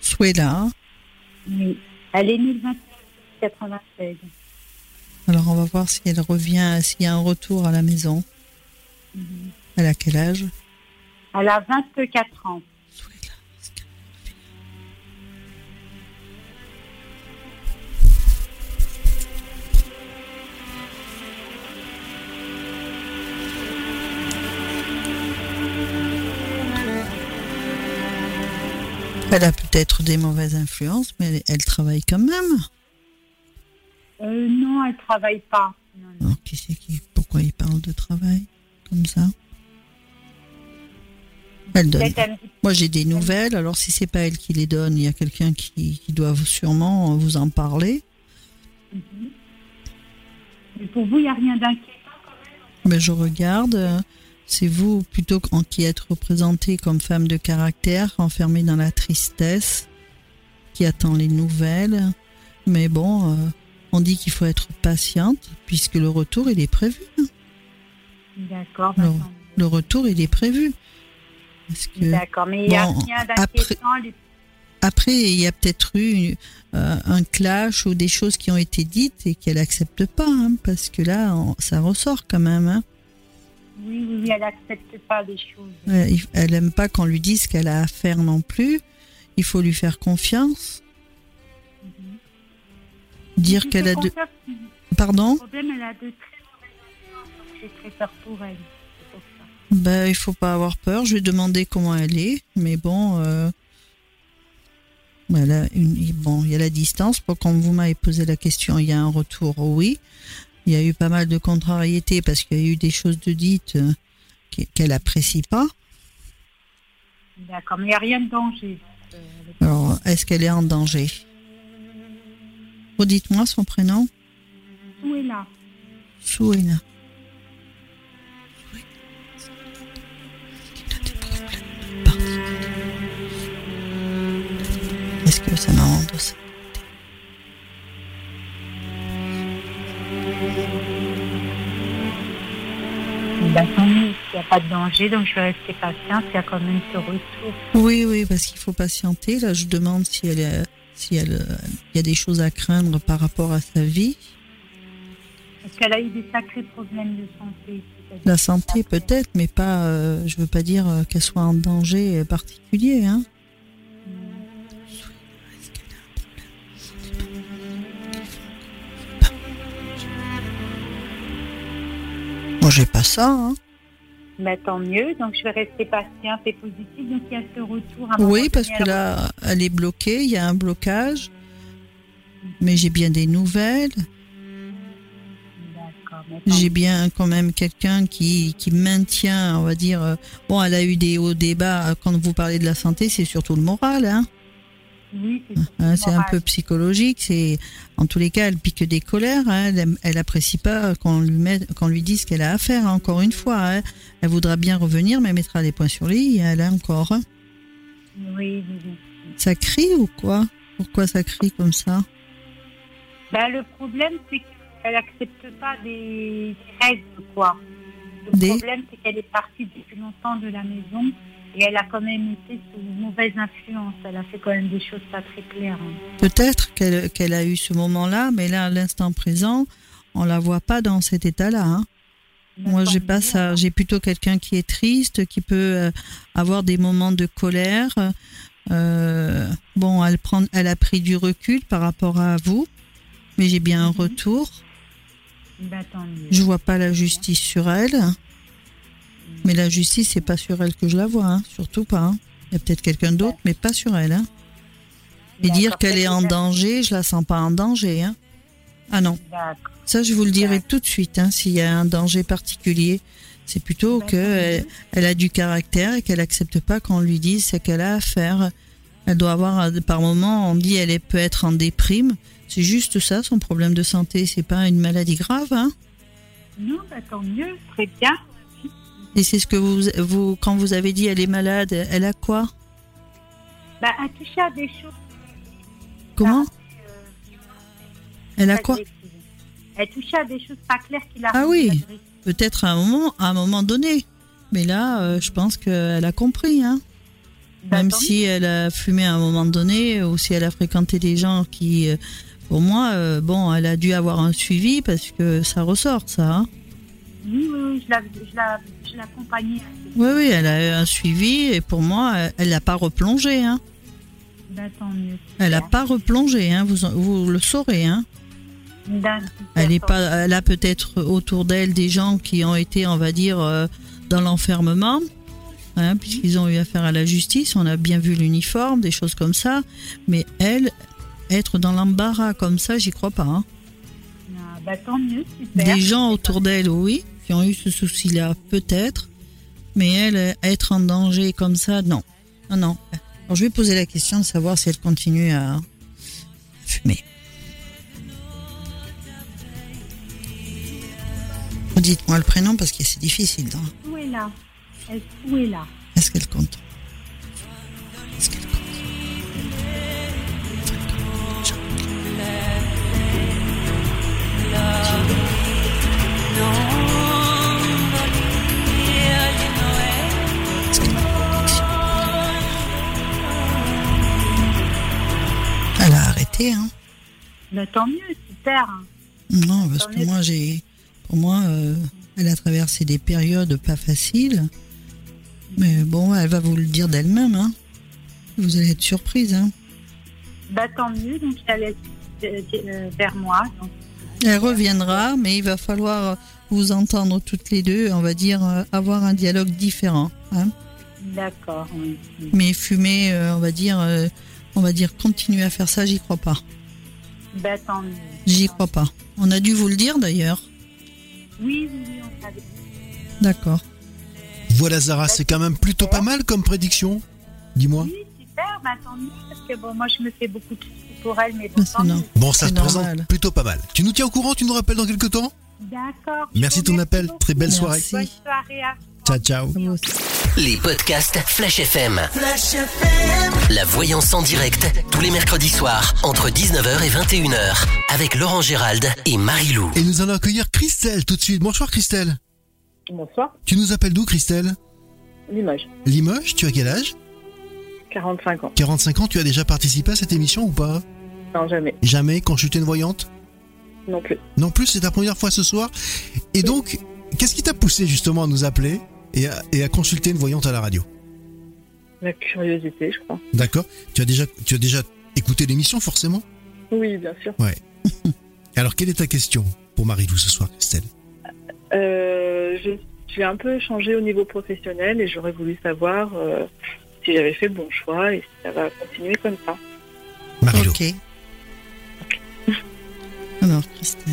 [0.01, 0.69] Soyez là.
[1.51, 1.77] Oui.
[2.13, 2.79] Elle est née le 26
[3.41, 4.17] 96.
[5.29, 8.23] Alors on va voir si elle revient, s'il y a un retour à la maison.
[9.77, 10.45] Elle a quel âge?
[11.35, 11.65] Elle a
[11.97, 12.63] 24 ans.
[29.35, 32.59] Elle a peut-être des mauvaises influences, mais elle, elle travaille quand même.
[34.21, 35.73] Euh, non, elle travaille pas.
[35.99, 36.27] Non, non.
[36.27, 38.43] Alors, qui c'est qui Pourquoi il parle de travail
[38.91, 39.23] comme ça?
[41.75, 42.03] Elle donne.
[42.63, 43.57] Moi, j'ai des nouvelles.
[43.57, 46.37] Alors, si c'est pas elle qui les donne, il y a quelqu'un qui, qui doit
[46.37, 48.03] sûrement vous en parler.
[50.79, 51.89] Mais pour vous, il n'y a rien d'inquiétant.
[52.85, 54.03] Mais je regarde.
[54.47, 59.89] C'est vous plutôt qu'en- qui êtes représentée comme femme de caractère, enfermée dans la tristesse,
[60.75, 62.03] qui attend les nouvelles.
[62.67, 63.37] Mais bon, euh,
[63.93, 67.01] on dit qu'il faut être patiente puisque le retour il est prévu.
[68.37, 68.95] D'accord.
[69.57, 70.73] Le retour il est prévu.
[71.97, 73.95] D'accord, mais il n'y a Bon, rien après- d'inquiétant.
[74.03, 74.15] Les-
[74.85, 76.35] Après, il y a peut-être eu
[76.75, 80.57] euh, un clash ou des choses qui ont été dites et qu'elle accepte pas, hein,
[80.65, 82.67] parce que là, on- ça ressort quand même.
[82.67, 82.83] Hein.
[83.85, 85.73] Oui, oui, elle n'accepte pas les choses.
[86.33, 88.81] Elle aime pas qu'on lui dise ce qu'elle a à faire non plus.
[89.37, 90.83] Il faut lui faire confiance.
[93.37, 94.11] Dire Je qu'elle a de...
[94.97, 96.11] Pardon Le problème, elle a de très
[96.45, 98.57] mauvaises J'ai très peur pour elle.
[98.99, 99.45] C'est pour ça.
[99.71, 101.05] Ben, il faut pas avoir peur.
[101.07, 103.51] Je vais demander comment elle est, mais bon, euh,
[105.31, 107.21] une, bon, il y a la distance.
[107.21, 109.99] Pour quand vous m'avez posé la question, il y a un retour, oui.
[110.67, 113.19] Il y a eu pas mal de contrariétés parce qu'il y a eu des choses
[113.21, 113.93] de dites euh,
[114.51, 115.67] qu'e- qu'elle apprécie pas.
[117.49, 118.79] D'accord, mais il n'y a rien de danger.
[119.61, 121.07] Alors, est-ce qu'elle est en danger?
[122.99, 124.07] Redites-moi son prénom.
[125.05, 125.47] Là
[126.21, 126.79] Souena.
[135.27, 136.35] Est-ce que ça m'a endossé
[143.55, 146.25] Bah, tant mieux, il n'y a pas de danger, donc je vais rester patiente.
[146.31, 147.53] Il y a quand même ce retour.
[147.75, 149.41] Oui, oui, parce qu'il faut patienter.
[149.41, 151.45] Là, je demande si elle, si elle,
[151.93, 154.17] il y a des choses à craindre par rapport à sa vie.
[155.65, 157.83] Est-ce qu'elle a eu des sacrés problèmes de santé
[158.25, 159.85] La santé peut-être, mais pas.
[159.85, 163.05] euh, je veux pas dire euh, qu'elle soit en danger particulier.
[163.05, 163.23] Hein.
[172.75, 173.29] J'ai pas ça.
[173.31, 173.55] Hein.
[174.39, 177.11] Bah, tant mieux, donc je vais rester patiente et positive.
[177.11, 178.09] Donc il y a ce retour.
[178.11, 180.23] à Oui, parce que là, elle est bloquée.
[180.25, 181.31] Il y a un blocage.
[182.61, 183.91] Mais j'ai bien des nouvelles.
[186.47, 190.03] Mais J'ai bien quand même quelqu'un qui, qui maintient, on va dire.
[190.03, 190.15] euh,
[190.49, 191.95] Bon, elle a eu des hauts débats.
[192.03, 194.05] Quand vous parlez de la santé, c'est surtout le moral.
[194.07, 194.25] Hein.
[195.15, 197.19] Oui, c'est Hein, c'est un peu psychologique.
[197.21, 197.59] C'est
[197.97, 199.45] en tous les cas, elle pique des colères.
[199.47, 199.73] hein.
[199.75, 202.87] Elle, elle apprécie pas qu'on lui mette, qu'on lui dise qu'elle a à faire.
[202.87, 202.93] hein.
[202.95, 203.83] Encore une fois, hein.
[204.23, 206.39] elle voudra bien revenir, mais elle mettra les points sur les i.
[206.39, 207.13] Elle a encore.
[207.13, 207.21] hein.
[208.19, 208.95] Oui, oui, oui.
[209.37, 210.47] Ça crie ou quoi?
[210.77, 212.01] Pourquoi ça crie comme ça?
[213.33, 214.39] Ben, le problème, c'est
[214.83, 216.57] qu'elle n'accepte pas des des
[216.87, 217.03] règles,
[217.35, 217.57] quoi.
[218.33, 221.13] Le Des- problème, c'est qu'elle est partie depuis longtemps de la maison
[221.55, 223.95] et elle a quand même été sous mauvaise influence.
[224.05, 225.79] Elle a fait quand même des choses pas très claires.
[225.81, 225.93] hein.
[226.19, 229.67] Peut-être qu'elle a eu ce moment-là, mais là, à l'instant présent,
[230.15, 231.65] on la voit pas dans cet état-là.
[231.65, 231.85] hein.
[232.59, 233.55] Moi, j'ai pas ça.
[233.57, 235.91] J'ai plutôt quelqu'un qui est triste, qui peut euh,
[236.35, 237.91] avoir des moments de colère.
[238.71, 242.67] Euh, bon, elle prend, elle a pris du recul par rapport à vous,
[243.39, 243.97] mais j'ai bien un Mhm.
[243.97, 244.51] retour.
[245.61, 245.69] Mieux.
[246.31, 247.95] Je vois pas la justice sur elle,
[249.45, 251.43] mais la justice c'est pas sur elle que je la vois, hein.
[251.55, 252.01] surtout pas.
[252.01, 252.19] hein.
[252.51, 254.13] Il y a peut-être quelqu'un d'autre, mais pas sur elle.
[254.13, 254.25] hein.
[255.43, 258.03] Et dire qu'elle est en danger, je la sens pas en danger.
[258.03, 258.15] Hein.
[258.93, 259.19] Ah non.
[259.85, 263.01] Ça, je vous le dirai tout de suite, hein, s'il y a un danger particulier.
[263.47, 264.11] C'est plutôt D'accord.
[264.11, 264.63] que
[264.93, 268.01] elle, a du caractère et qu'elle accepte pas qu'on lui dise ce qu'elle a à
[268.01, 268.51] faire.
[269.07, 272.15] Elle doit avoir, par moment, on dit, elle est- peut être en déprime.
[272.47, 274.27] C'est juste ça, son problème de santé.
[274.27, 275.73] C'est pas une maladie grave, hein.
[276.61, 278.13] Non, bah, tant mieux, très bien.
[279.15, 282.13] Et c'est ce que vous, vous, quand vous avez dit elle est malade, elle a
[282.13, 282.49] quoi?
[283.81, 284.93] Bah, à toucher à des choses.
[286.17, 286.43] Comment?
[286.43, 286.85] Euh,
[288.37, 288.77] Elle a quoi?
[289.77, 291.83] Elle touchait à des choses pas claires qu'il a Ah oui.
[292.25, 294.07] Peut-être à un moment, à un moment donné.
[294.53, 296.81] Mais là, euh, je pense qu'elle a compris, hein.
[297.65, 300.99] Bah, Même si elle a fumé à un moment donné, ou si elle a fréquenté
[300.99, 301.97] des gens qui, euh,
[302.49, 306.37] pour moi, euh, bon, elle a dû avoir un suivi parce que ça ressort, ça.
[306.37, 306.47] hein.
[307.27, 308.61] Oui, oui, oui, je la- je la-
[308.91, 309.61] je l'accompagnais.
[309.97, 313.45] Oui, oui, elle a un suivi et pour moi, elle- n'a pas replongé.
[313.45, 313.61] Hein.
[314.51, 315.17] Bah, tant mieux.
[315.39, 316.65] Elle n'a pas replongé, hein.
[316.65, 316.77] vous,
[317.25, 317.85] vous le saurez.
[317.87, 318.05] Hein.
[319.55, 323.13] Elle est pas, elle a peut-être autour d'elle des gens qui ont été, on va
[323.13, 323.67] dire, euh,
[324.09, 325.01] dans l'enfermement,
[325.77, 327.55] hein, puisqu'ils ont eu affaire à la justice.
[327.55, 329.63] On a bien vu l'uniforme, des choses comme ça.
[330.09, 330.71] Mais elle,
[331.31, 333.23] être dans l'embarras comme ça, j'y crois pas.
[333.23, 333.45] hein.
[334.37, 335.75] Ah, bah, tant mieux, super.
[335.75, 339.09] Des gens autour d'elle, oui, qui ont eu ce souci-là, peut-être.
[339.75, 342.03] Mais elle, être en danger comme ça, non.
[342.51, 342.77] Non, non.
[343.25, 345.59] Alors, je vais poser la question de savoir si elle continue à
[346.67, 347.03] fumer.
[351.77, 353.49] Dites-moi le prénom parce que c'est difficile.
[353.89, 354.31] Où est là
[354.91, 355.67] Elle où est là
[355.97, 356.59] Est-ce qu'elle compte?
[358.19, 358.53] Est-ce qu'elle compte?
[376.51, 376.69] Hein
[377.53, 378.67] bah, Tant mieux, super.
[379.31, 380.63] Non, parce que moi, j'ai,
[381.09, 381.75] pour moi, euh,
[382.17, 384.49] elle a traversé des périodes pas faciles.
[385.57, 387.53] Mais bon, elle va vous le dire d'elle-même, hein.
[388.39, 389.51] Vous allez être surprise, hein.
[390.51, 391.77] Bah, tant mieux, donc elle est
[392.25, 393.43] euh, euh, vers moi.
[393.61, 393.71] Donc,
[394.25, 396.17] Elle reviendra, mais il va falloir
[396.51, 400.49] vous entendre toutes les deux, on va dire, avoir un dialogue différent, hein.
[401.03, 401.99] D'accord, oui.
[402.33, 403.79] Mais fumer, on va dire,
[404.55, 406.37] on va dire, continuer à faire ça, j'y crois pas.
[407.43, 407.93] Bah, tant mieux.
[408.27, 408.85] J'y crois pas.
[409.19, 410.41] On a dû vous le dire d'ailleurs.
[411.41, 412.43] Oui, oui, oui, on savait.
[413.21, 413.61] D'accord.
[414.51, 417.01] Voilà Zara, c'est quand même plutôt pas mal comme prédiction.
[417.57, 417.85] Dis-moi.
[417.85, 421.03] Oui, super, bah, tant mieux, parce que bon, moi, je me fais beaucoup de soucis
[421.03, 421.89] pour elle, mais bon, c'est tant mieux.
[421.89, 422.07] normal.
[422.17, 423.07] Bon, ça C'est se présente normal.
[423.09, 423.61] plutôt pas mal.
[423.75, 425.33] Tu nous tiens au courant, tu nous rappelles dans quelques temps?
[425.61, 426.29] D'accord.
[426.35, 427.07] Merci de ton appel.
[427.07, 427.19] beaucoup.
[427.19, 427.61] Très belle Merci.
[427.61, 427.81] soirée.
[427.93, 428.92] Bonne soirée à vous.
[429.07, 429.49] Ciao, ciao.
[430.37, 432.01] Les podcasts Flash FM.
[433.51, 438.87] La voyance en direct, tous les mercredis soirs, entre 19h et 21h, avec Laurent Gérald
[439.07, 439.71] et Marie-Lou.
[439.77, 441.43] Et nous allons accueillir Christelle tout de suite.
[441.43, 442.17] Bonsoir Christelle.
[442.93, 444.55] Bonsoir, Tu nous appelles d'où Christelle?
[445.31, 446.95] Limoges, Limoges, tu as quel âge?
[447.93, 448.53] 45 ans.
[448.55, 450.81] 45 ans, tu as déjà participé à cette émission ou pas?
[451.35, 453.09] Non, jamais, Jamais consulté une voyante?
[453.89, 454.19] Non plus.
[454.37, 455.71] Non plus, c'est ta première fois ce soir.
[456.35, 456.79] Et donc,
[457.19, 458.81] qu'est-ce qui t'a poussé justement à nous appeler?
[459.15, 460.83] Et à, et à consulter une voyante à la radio
[462.01, 463.19] La curiosité, je crois.
[463.33, 464.83] D'accord tu as, déjà, tu as déjà
[465.17, 466.23] écouté l'émission forcément?
[466.71, 467.35] Oui, bien sûr.
[468.57, 469.45] Alors, quelle est ta question
[469.77, 470.83] pour Marie-Lou ce soir, Christelle
[471.75, 472.71] Euh, je
[473.09, 476.45] suis un peu changé au niveau professionnel et j'aurais voulu savoir euh,
[477.05, 479.57] si j'avais fait le bon choix et si ça va continuer comme ça.
[480.43, 480.71] Marie-Lou.
[480.71, 480.83] Ok.
[483.43, 484.13] Alors, Christelle.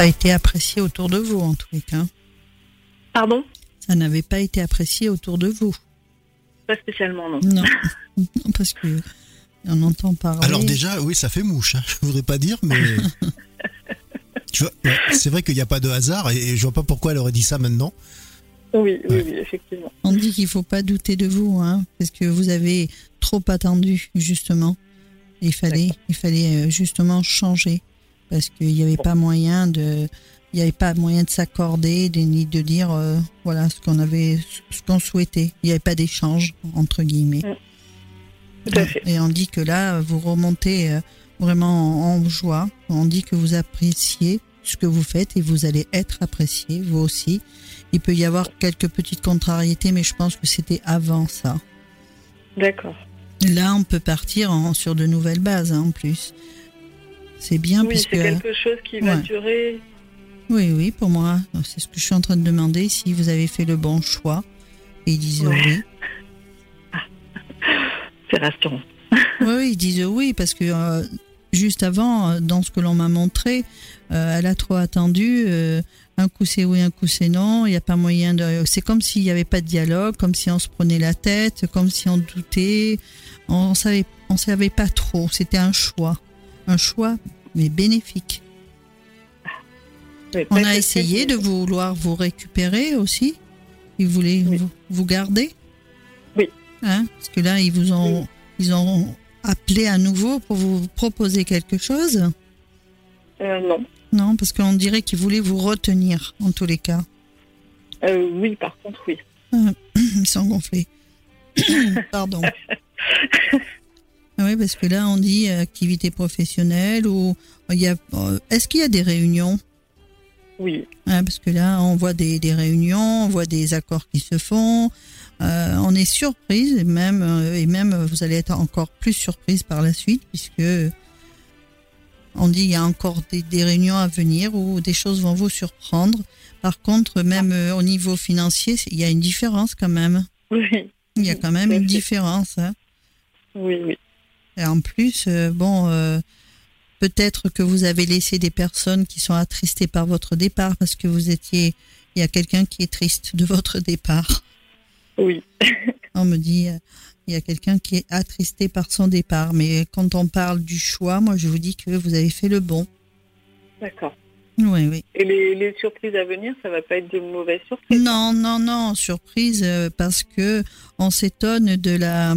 [0.00, 2.06] Pas été apprécié autour de vous, en tous les cas.
[3.12, 3.44] Pardon?
[3.86, 5.76] Ça n'avait pas été apprécié autour de vous.
[6.66, 7.40] Pas spécialement, non.
[7.44, 7.64] Non.
[8.16, 9.00] Non, Parce que
[9.66, 10.42] on entend parler.
[10.42, 11.74] Alors déjà, oui, ça fait mouche.
[11.74, 11.82] Hein.
[11.86, 12.76] Je voudrais pas dire, mais
[14.52, 16.82] tu vois, ouais, c'est vrai qu'il n'y a pas de hasard et, je vois pas
[16.82, 17.92] pourquoi elle aurait dit ça maintenant.
[18.72, 19.24] Oui, oui, Ouais.
[19.26, 19.92] oui, effectivement.
[20.02, 22.88] On dit qu'il faut pas douter de vous, hein, parce que vous avez
[23.20, 24.78] trop attendu, justement.
[25.42, 27.82] Il fallait, il fallait euh, justement changer,
[28.30, 30.08] parce qu'il n'y avait pas moyen de,
[30.52, 33.98] il n'y avait pas moyen de s'accorder, de- ni de dire, euh, voilà, ce qu'on
[33.98, 34.38] avait,
[34.70, 35.52] ce qu'on souhaitait.
[35.62, 37.42] Il n'y avait pas d'échange entre guillemets.
[38.66, 39.02] Tout à fait.
[39.06, 41.00] Et on dit que là, vous remontez euh,
[41.38, 42.68] vraiment en, en joie.
[42.88, 46.98] On dit que vous appréciez ce que vous faites et vous allez être apprécié, vous
[46.98, 47.40] aussi.
[47.92, 51.58] Il peut y avoir quelques petites contrariétés, mais je pense que c'était avant ça.
[52.56, 52.94] D'accord.
[53.48, 56.34] Là, on peut partir en- sur de nouvelles bases hein, en plus.
[57.40, 59.80] C'est bien Oui, puisque c'est quelque chose qui va durer.
[60.48, 63.28] oui, oui, pour moi, c'est ce que je suis en train de demander si vous
[63.28, 64.44] avez fait le bon choix.
[65.06, 65.60] Et ils disent Ouais.
[65.64, 65.80] oui.
[68.30, 68.80] C'est rassurant.
[69.40, 71.02] Oui, ils disent oui parce que euh,
[71.52, 73.64] juste avant, euh, dans ce que l'on m'a montré,
[74.12, 75.44] euh, elle a trop attendu.
[75.48, 75.82] euh,
[76.16, 77.64] un coup c'est oui, un coup c'est non.
[77.66, 78.62] Il n'y a pas moyen de.
[78.66, 81.64] C'est comme s'il n'y avait pas de dialogue, comme si on se prenait la tête,
[81.72, 82.98] comme si on doutait.
[83.48, 85.28] On savait, on savait pas trop.
[85.32, 86.20] C'était un choix,
[86.70, 87.16] un choix
[87.54, 88.42] mais bénéfique.
[90.50, 93.34] On a essayé de vouloir vous récupérer aussi.
[93.98, 94.56] Ils voulaient Oui.
[94.58, 95.50] vous, vous garder.
[96.36, 96.48] Oui.
[96.82, 98.28] Hein Parce que là, ils vous ont,
[98.60, 99.12] ils ont
[99.42, 102.30] appelé à nouveau pour vous proposer quelque chose.
[103.40, 103.84] Euh, non.
[104.12, 107.00] Non, parce qu'on dirait qu'ils voulaient vous retenir en tous les cas.
[108.04, 109.18] Euh, oui, par contre, oui.
[109.96, 110.86] Ils sont gonflés.
[112.12, 112.40] Pardon.
[114.40, 117.36] Ah Oui, parce que là, on dit euh, activité professionnelle ou
[117.70, 117.94] il y a.
[118.14, 119.58] euh, Est-ce qu'il y a des réunions?
[120.58, 120.86] Oui.
[121.06, 124.38] Hein, parce que là, on voit des, des réunions, on voit des accords qui se
[124.38, 124.90] font.
[125.42, 129.12] Euh, on est surprise et même, euh, et même euh, vous allez être encore plus
[129.12, 130.62] surprise par la suite puisque
[132.34, 135.34] on dit il y a encore des, des réunions à venir où des choses vont
[135.34, 136.18] vous surprendre.
[136.62, 140.26] Par contre, même euh, au niveau financier, il y a une différence quand même.
[140.50, 140.90] Oui.
[141.16, 142.56] Il y a quand même une différence.
[142.58, 142.72] hein.
[143.54, 143.98] Oui, oui.
[144.60, 146.20] Et en plus, euh, bon, euh,
[146.98, 151.08] peut-être que vous avez laissé des personnes qui sont attristées par votre départ parce que
[151.08, 151.74] vous étiez,
[152.14, 154.42] il y a quelqu'un qui est triste de votre départ.
[155.16, 155.42] Oui.
[156.14, 156.78] On me dit, euh,
[157.26, 159.54] il y a quelqu'un qui est attristé par son départ.
[159.54, 162.60] Mais quand on parle du choix, moi, je vous dis que vous avez fait le
[162.60, 162.86] bon.
[163.80, 164.14] D'accord.
[164.66, 165.04] Oui, oui.
[165.14, 168.00] Et les, les surprises à venir, ça va pas être des mauvaises surprises?
[168.00, 170.62] Non, non, non, surprise euh, parce que
[170.98, 172.34] on s'étonne de la,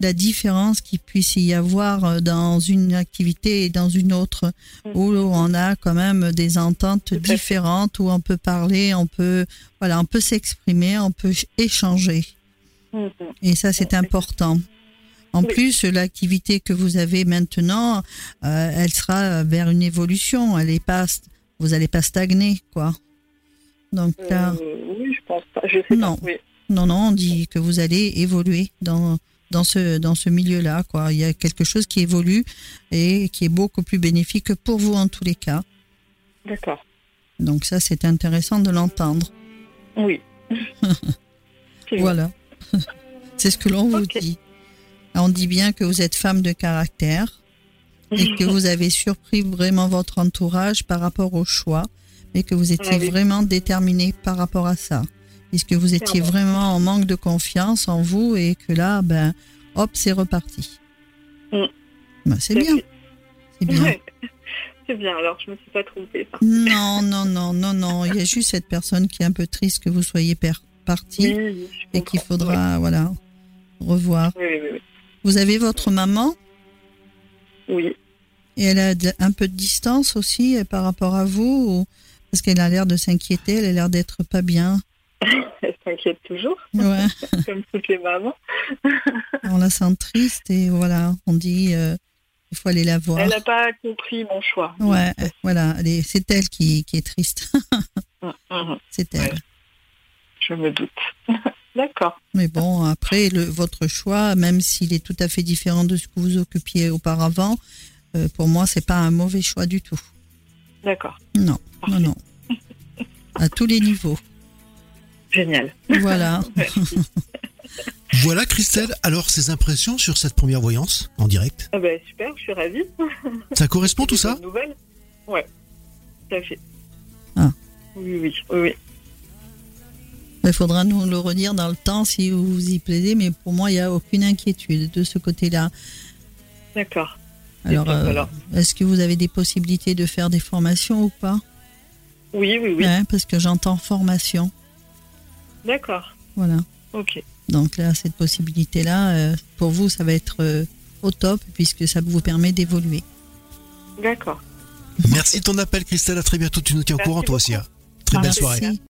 [0.00, 4.52] la différence qu'il puisse y avoir euh, dans une activité et dans une autre,
[4.94, 9.46] où on a quand même des ententes différentes, où on peut parler, on peut,
[9.80, 12.24] voilà, on peut s'exprimer, on peut échanger.
[12.92, 13.10] Mhm.
[13.42, 14.58] Et ça, c'est important.
[15.32, 15.54] En Oui.
[15.54, 18.02] plus, l'activité que vous avez maintenant,
[18.44, 20.58] euh, elle sera vers une évolution.
[20.58, 21.06] Elle est pas,
[21.60, 22.92] vous n'allez pas stagner, quoi.
[23.92, 24.52] Donc là.
[24.60, 25.60] Euh, oui, je pense pas.
[25.66, 26.16] Je sais Non.
[26.16, 26.26] pas.
[26.26, 26.32] Oui.
[26.68, 29.18] Non, non, on dit que vous allez évoluer dans,
[29.50, 30.84] dans ce, dans ce milieu-là.
[30.84, 31.12] Quoi.
[31.12, 32.44] Il y a quelque chose qui évolue
[32.92, 35.62] et qui est beaucoup plus bénéfique pour vous en tous les cas.
[36.46, 36.84] D'accord.
[37.40, 39.28] Donc ça, c'est intéressant de l'entendre.
[39.96, 40.20] Oui.
[41.98, 42.30] Voilà.
[43.36, 44.38] c'est ce que l'on vous dit.
[45.16, 47.39] On dit bien que vous êtes femme de caractère
[48.12, 51.84] et que vous avez surpris vraiment votre entourage par rapport au choix,
[52.34, 53.08] mais que vous étiez Ah oui.
[53.10, 55.02] vraiment déterminée par rapport à ça,
[55.50, 59.32] puisque vous étiez vraiment en manque de confiance en vous et que là, ben,
[59.76, 60.78] hop, c'est reparti.
[61.52, 61.64] Mm.
[62.26, 62.76] Ben, c'est bien,
[63.60, 63.94] c'est bien.
[64.86, 66.24] C'est bien, alors je me suis pas trompée.
[66.24, 68.04] par- Non, non, non, non, non.
[68.06, 70.36] Il y a juste cette personne qui est un peu triste que vous soyez
[70.84, 73.12] parti Oui, et qu'il faudra, voilà,
[73.78, 74.32] revoir.
[75.22, 76.34] Vous avez votre maman?
[77.70, 77.96] Oui.
[78.56, 81.84] et elle a un peu de distance aussi euh, par rapport à vous ou-
[82.30, 84.80] parce qu'elle a l'air de s'inquiéter, elle a l'air d'être pas bien.
[85.62, 87.04] Elle s'inquiète toujours, Ouais,
[87.46, 88.34] comme toutes les mamans.
[89.44, 91.96] on la sent triste et voilà, on dit euh,
[92.50, 93.18] il faut aller la voir.
[93.20, 94.74] Elle n'a pas compris mon choix.
[94.80, 95.12] Ouais,
[95.42, 97.52] voilà, c'est elle qui, qui est triste,
[98.22, 98.78] Mhm, mhm.
[98.90, 99.20] c'est elle.
[99.20, 99.38] Ouais.
[100.48, 100.90] Je me doute.
[101.76, 102.20] D'accord.
[102.34, 106.08] Mais bon, après, le, votre choix, même s'il est tout à fait différent de ce
[106.08, 107.56] que vous occupiez auparavant,
[108.16, 110.00] euh, pour moi, c'est pas un mauvais choix du tout.
[110.84, 111.18] D'accord.
[111.36, 111.58] Non,
[111.88, 112.14] non, non.
[113.36, 114.18] À tous les niveaux.
[115.30, 115.72] Génial.
[115.88, 116.40] Voilà.
[118.12, 122.42] Voilà Christelle, alors ces impressions sur cette première voyance en direct Ah ben, super, je
[122.42, 122.82] suis ravie.
[123.52, 124.76] Ça correspond tout ça bonnes nouvelles
[125.28, 125.46] Ouais,
[126.28, 126.58] tout à fait.
[127.36, 127.50] Ah.
[127.94, 128.74] Oui, oui, oui, oui.
[130.44, 133.52] Il faudra nous le redire dans le temps si vous vous y plaisez, mais pour
[133.52, 135.70] moi, il n'y a aucune inquiétude de ce côté-là.
[136.74, 137.18] D'accord.
[137.64, 138.28] Alors, euh, alors.
[138.54, 141.38] est-ce que vous avez des possibilités de faire des formations ou pas?
[142.32, 142.86] Oui, oui, oui.
[143.08, 144.50] Parce que j'entends formation.
[145.64, 146.14] D'accord.
[146.36, 146.56] Voilà.
[146.92, 147.22] Ok.
[147.48, 150.64] Donc là, cette possibilité-là, euh, pour vous, ça va être euh,
[151.02, 153.02] au top puisque ça vous permet d'évoluer.
[154.02, 154.40] D'accord.
[155.10, 157.54] Merci de ton appel Christelle, à très bientôt, tu nous tiens au courant toi aussi.
[157.54, 157.62] hein.
[158.04, 158.60] Très belle soirée.
[158.62, 158.78] Merci.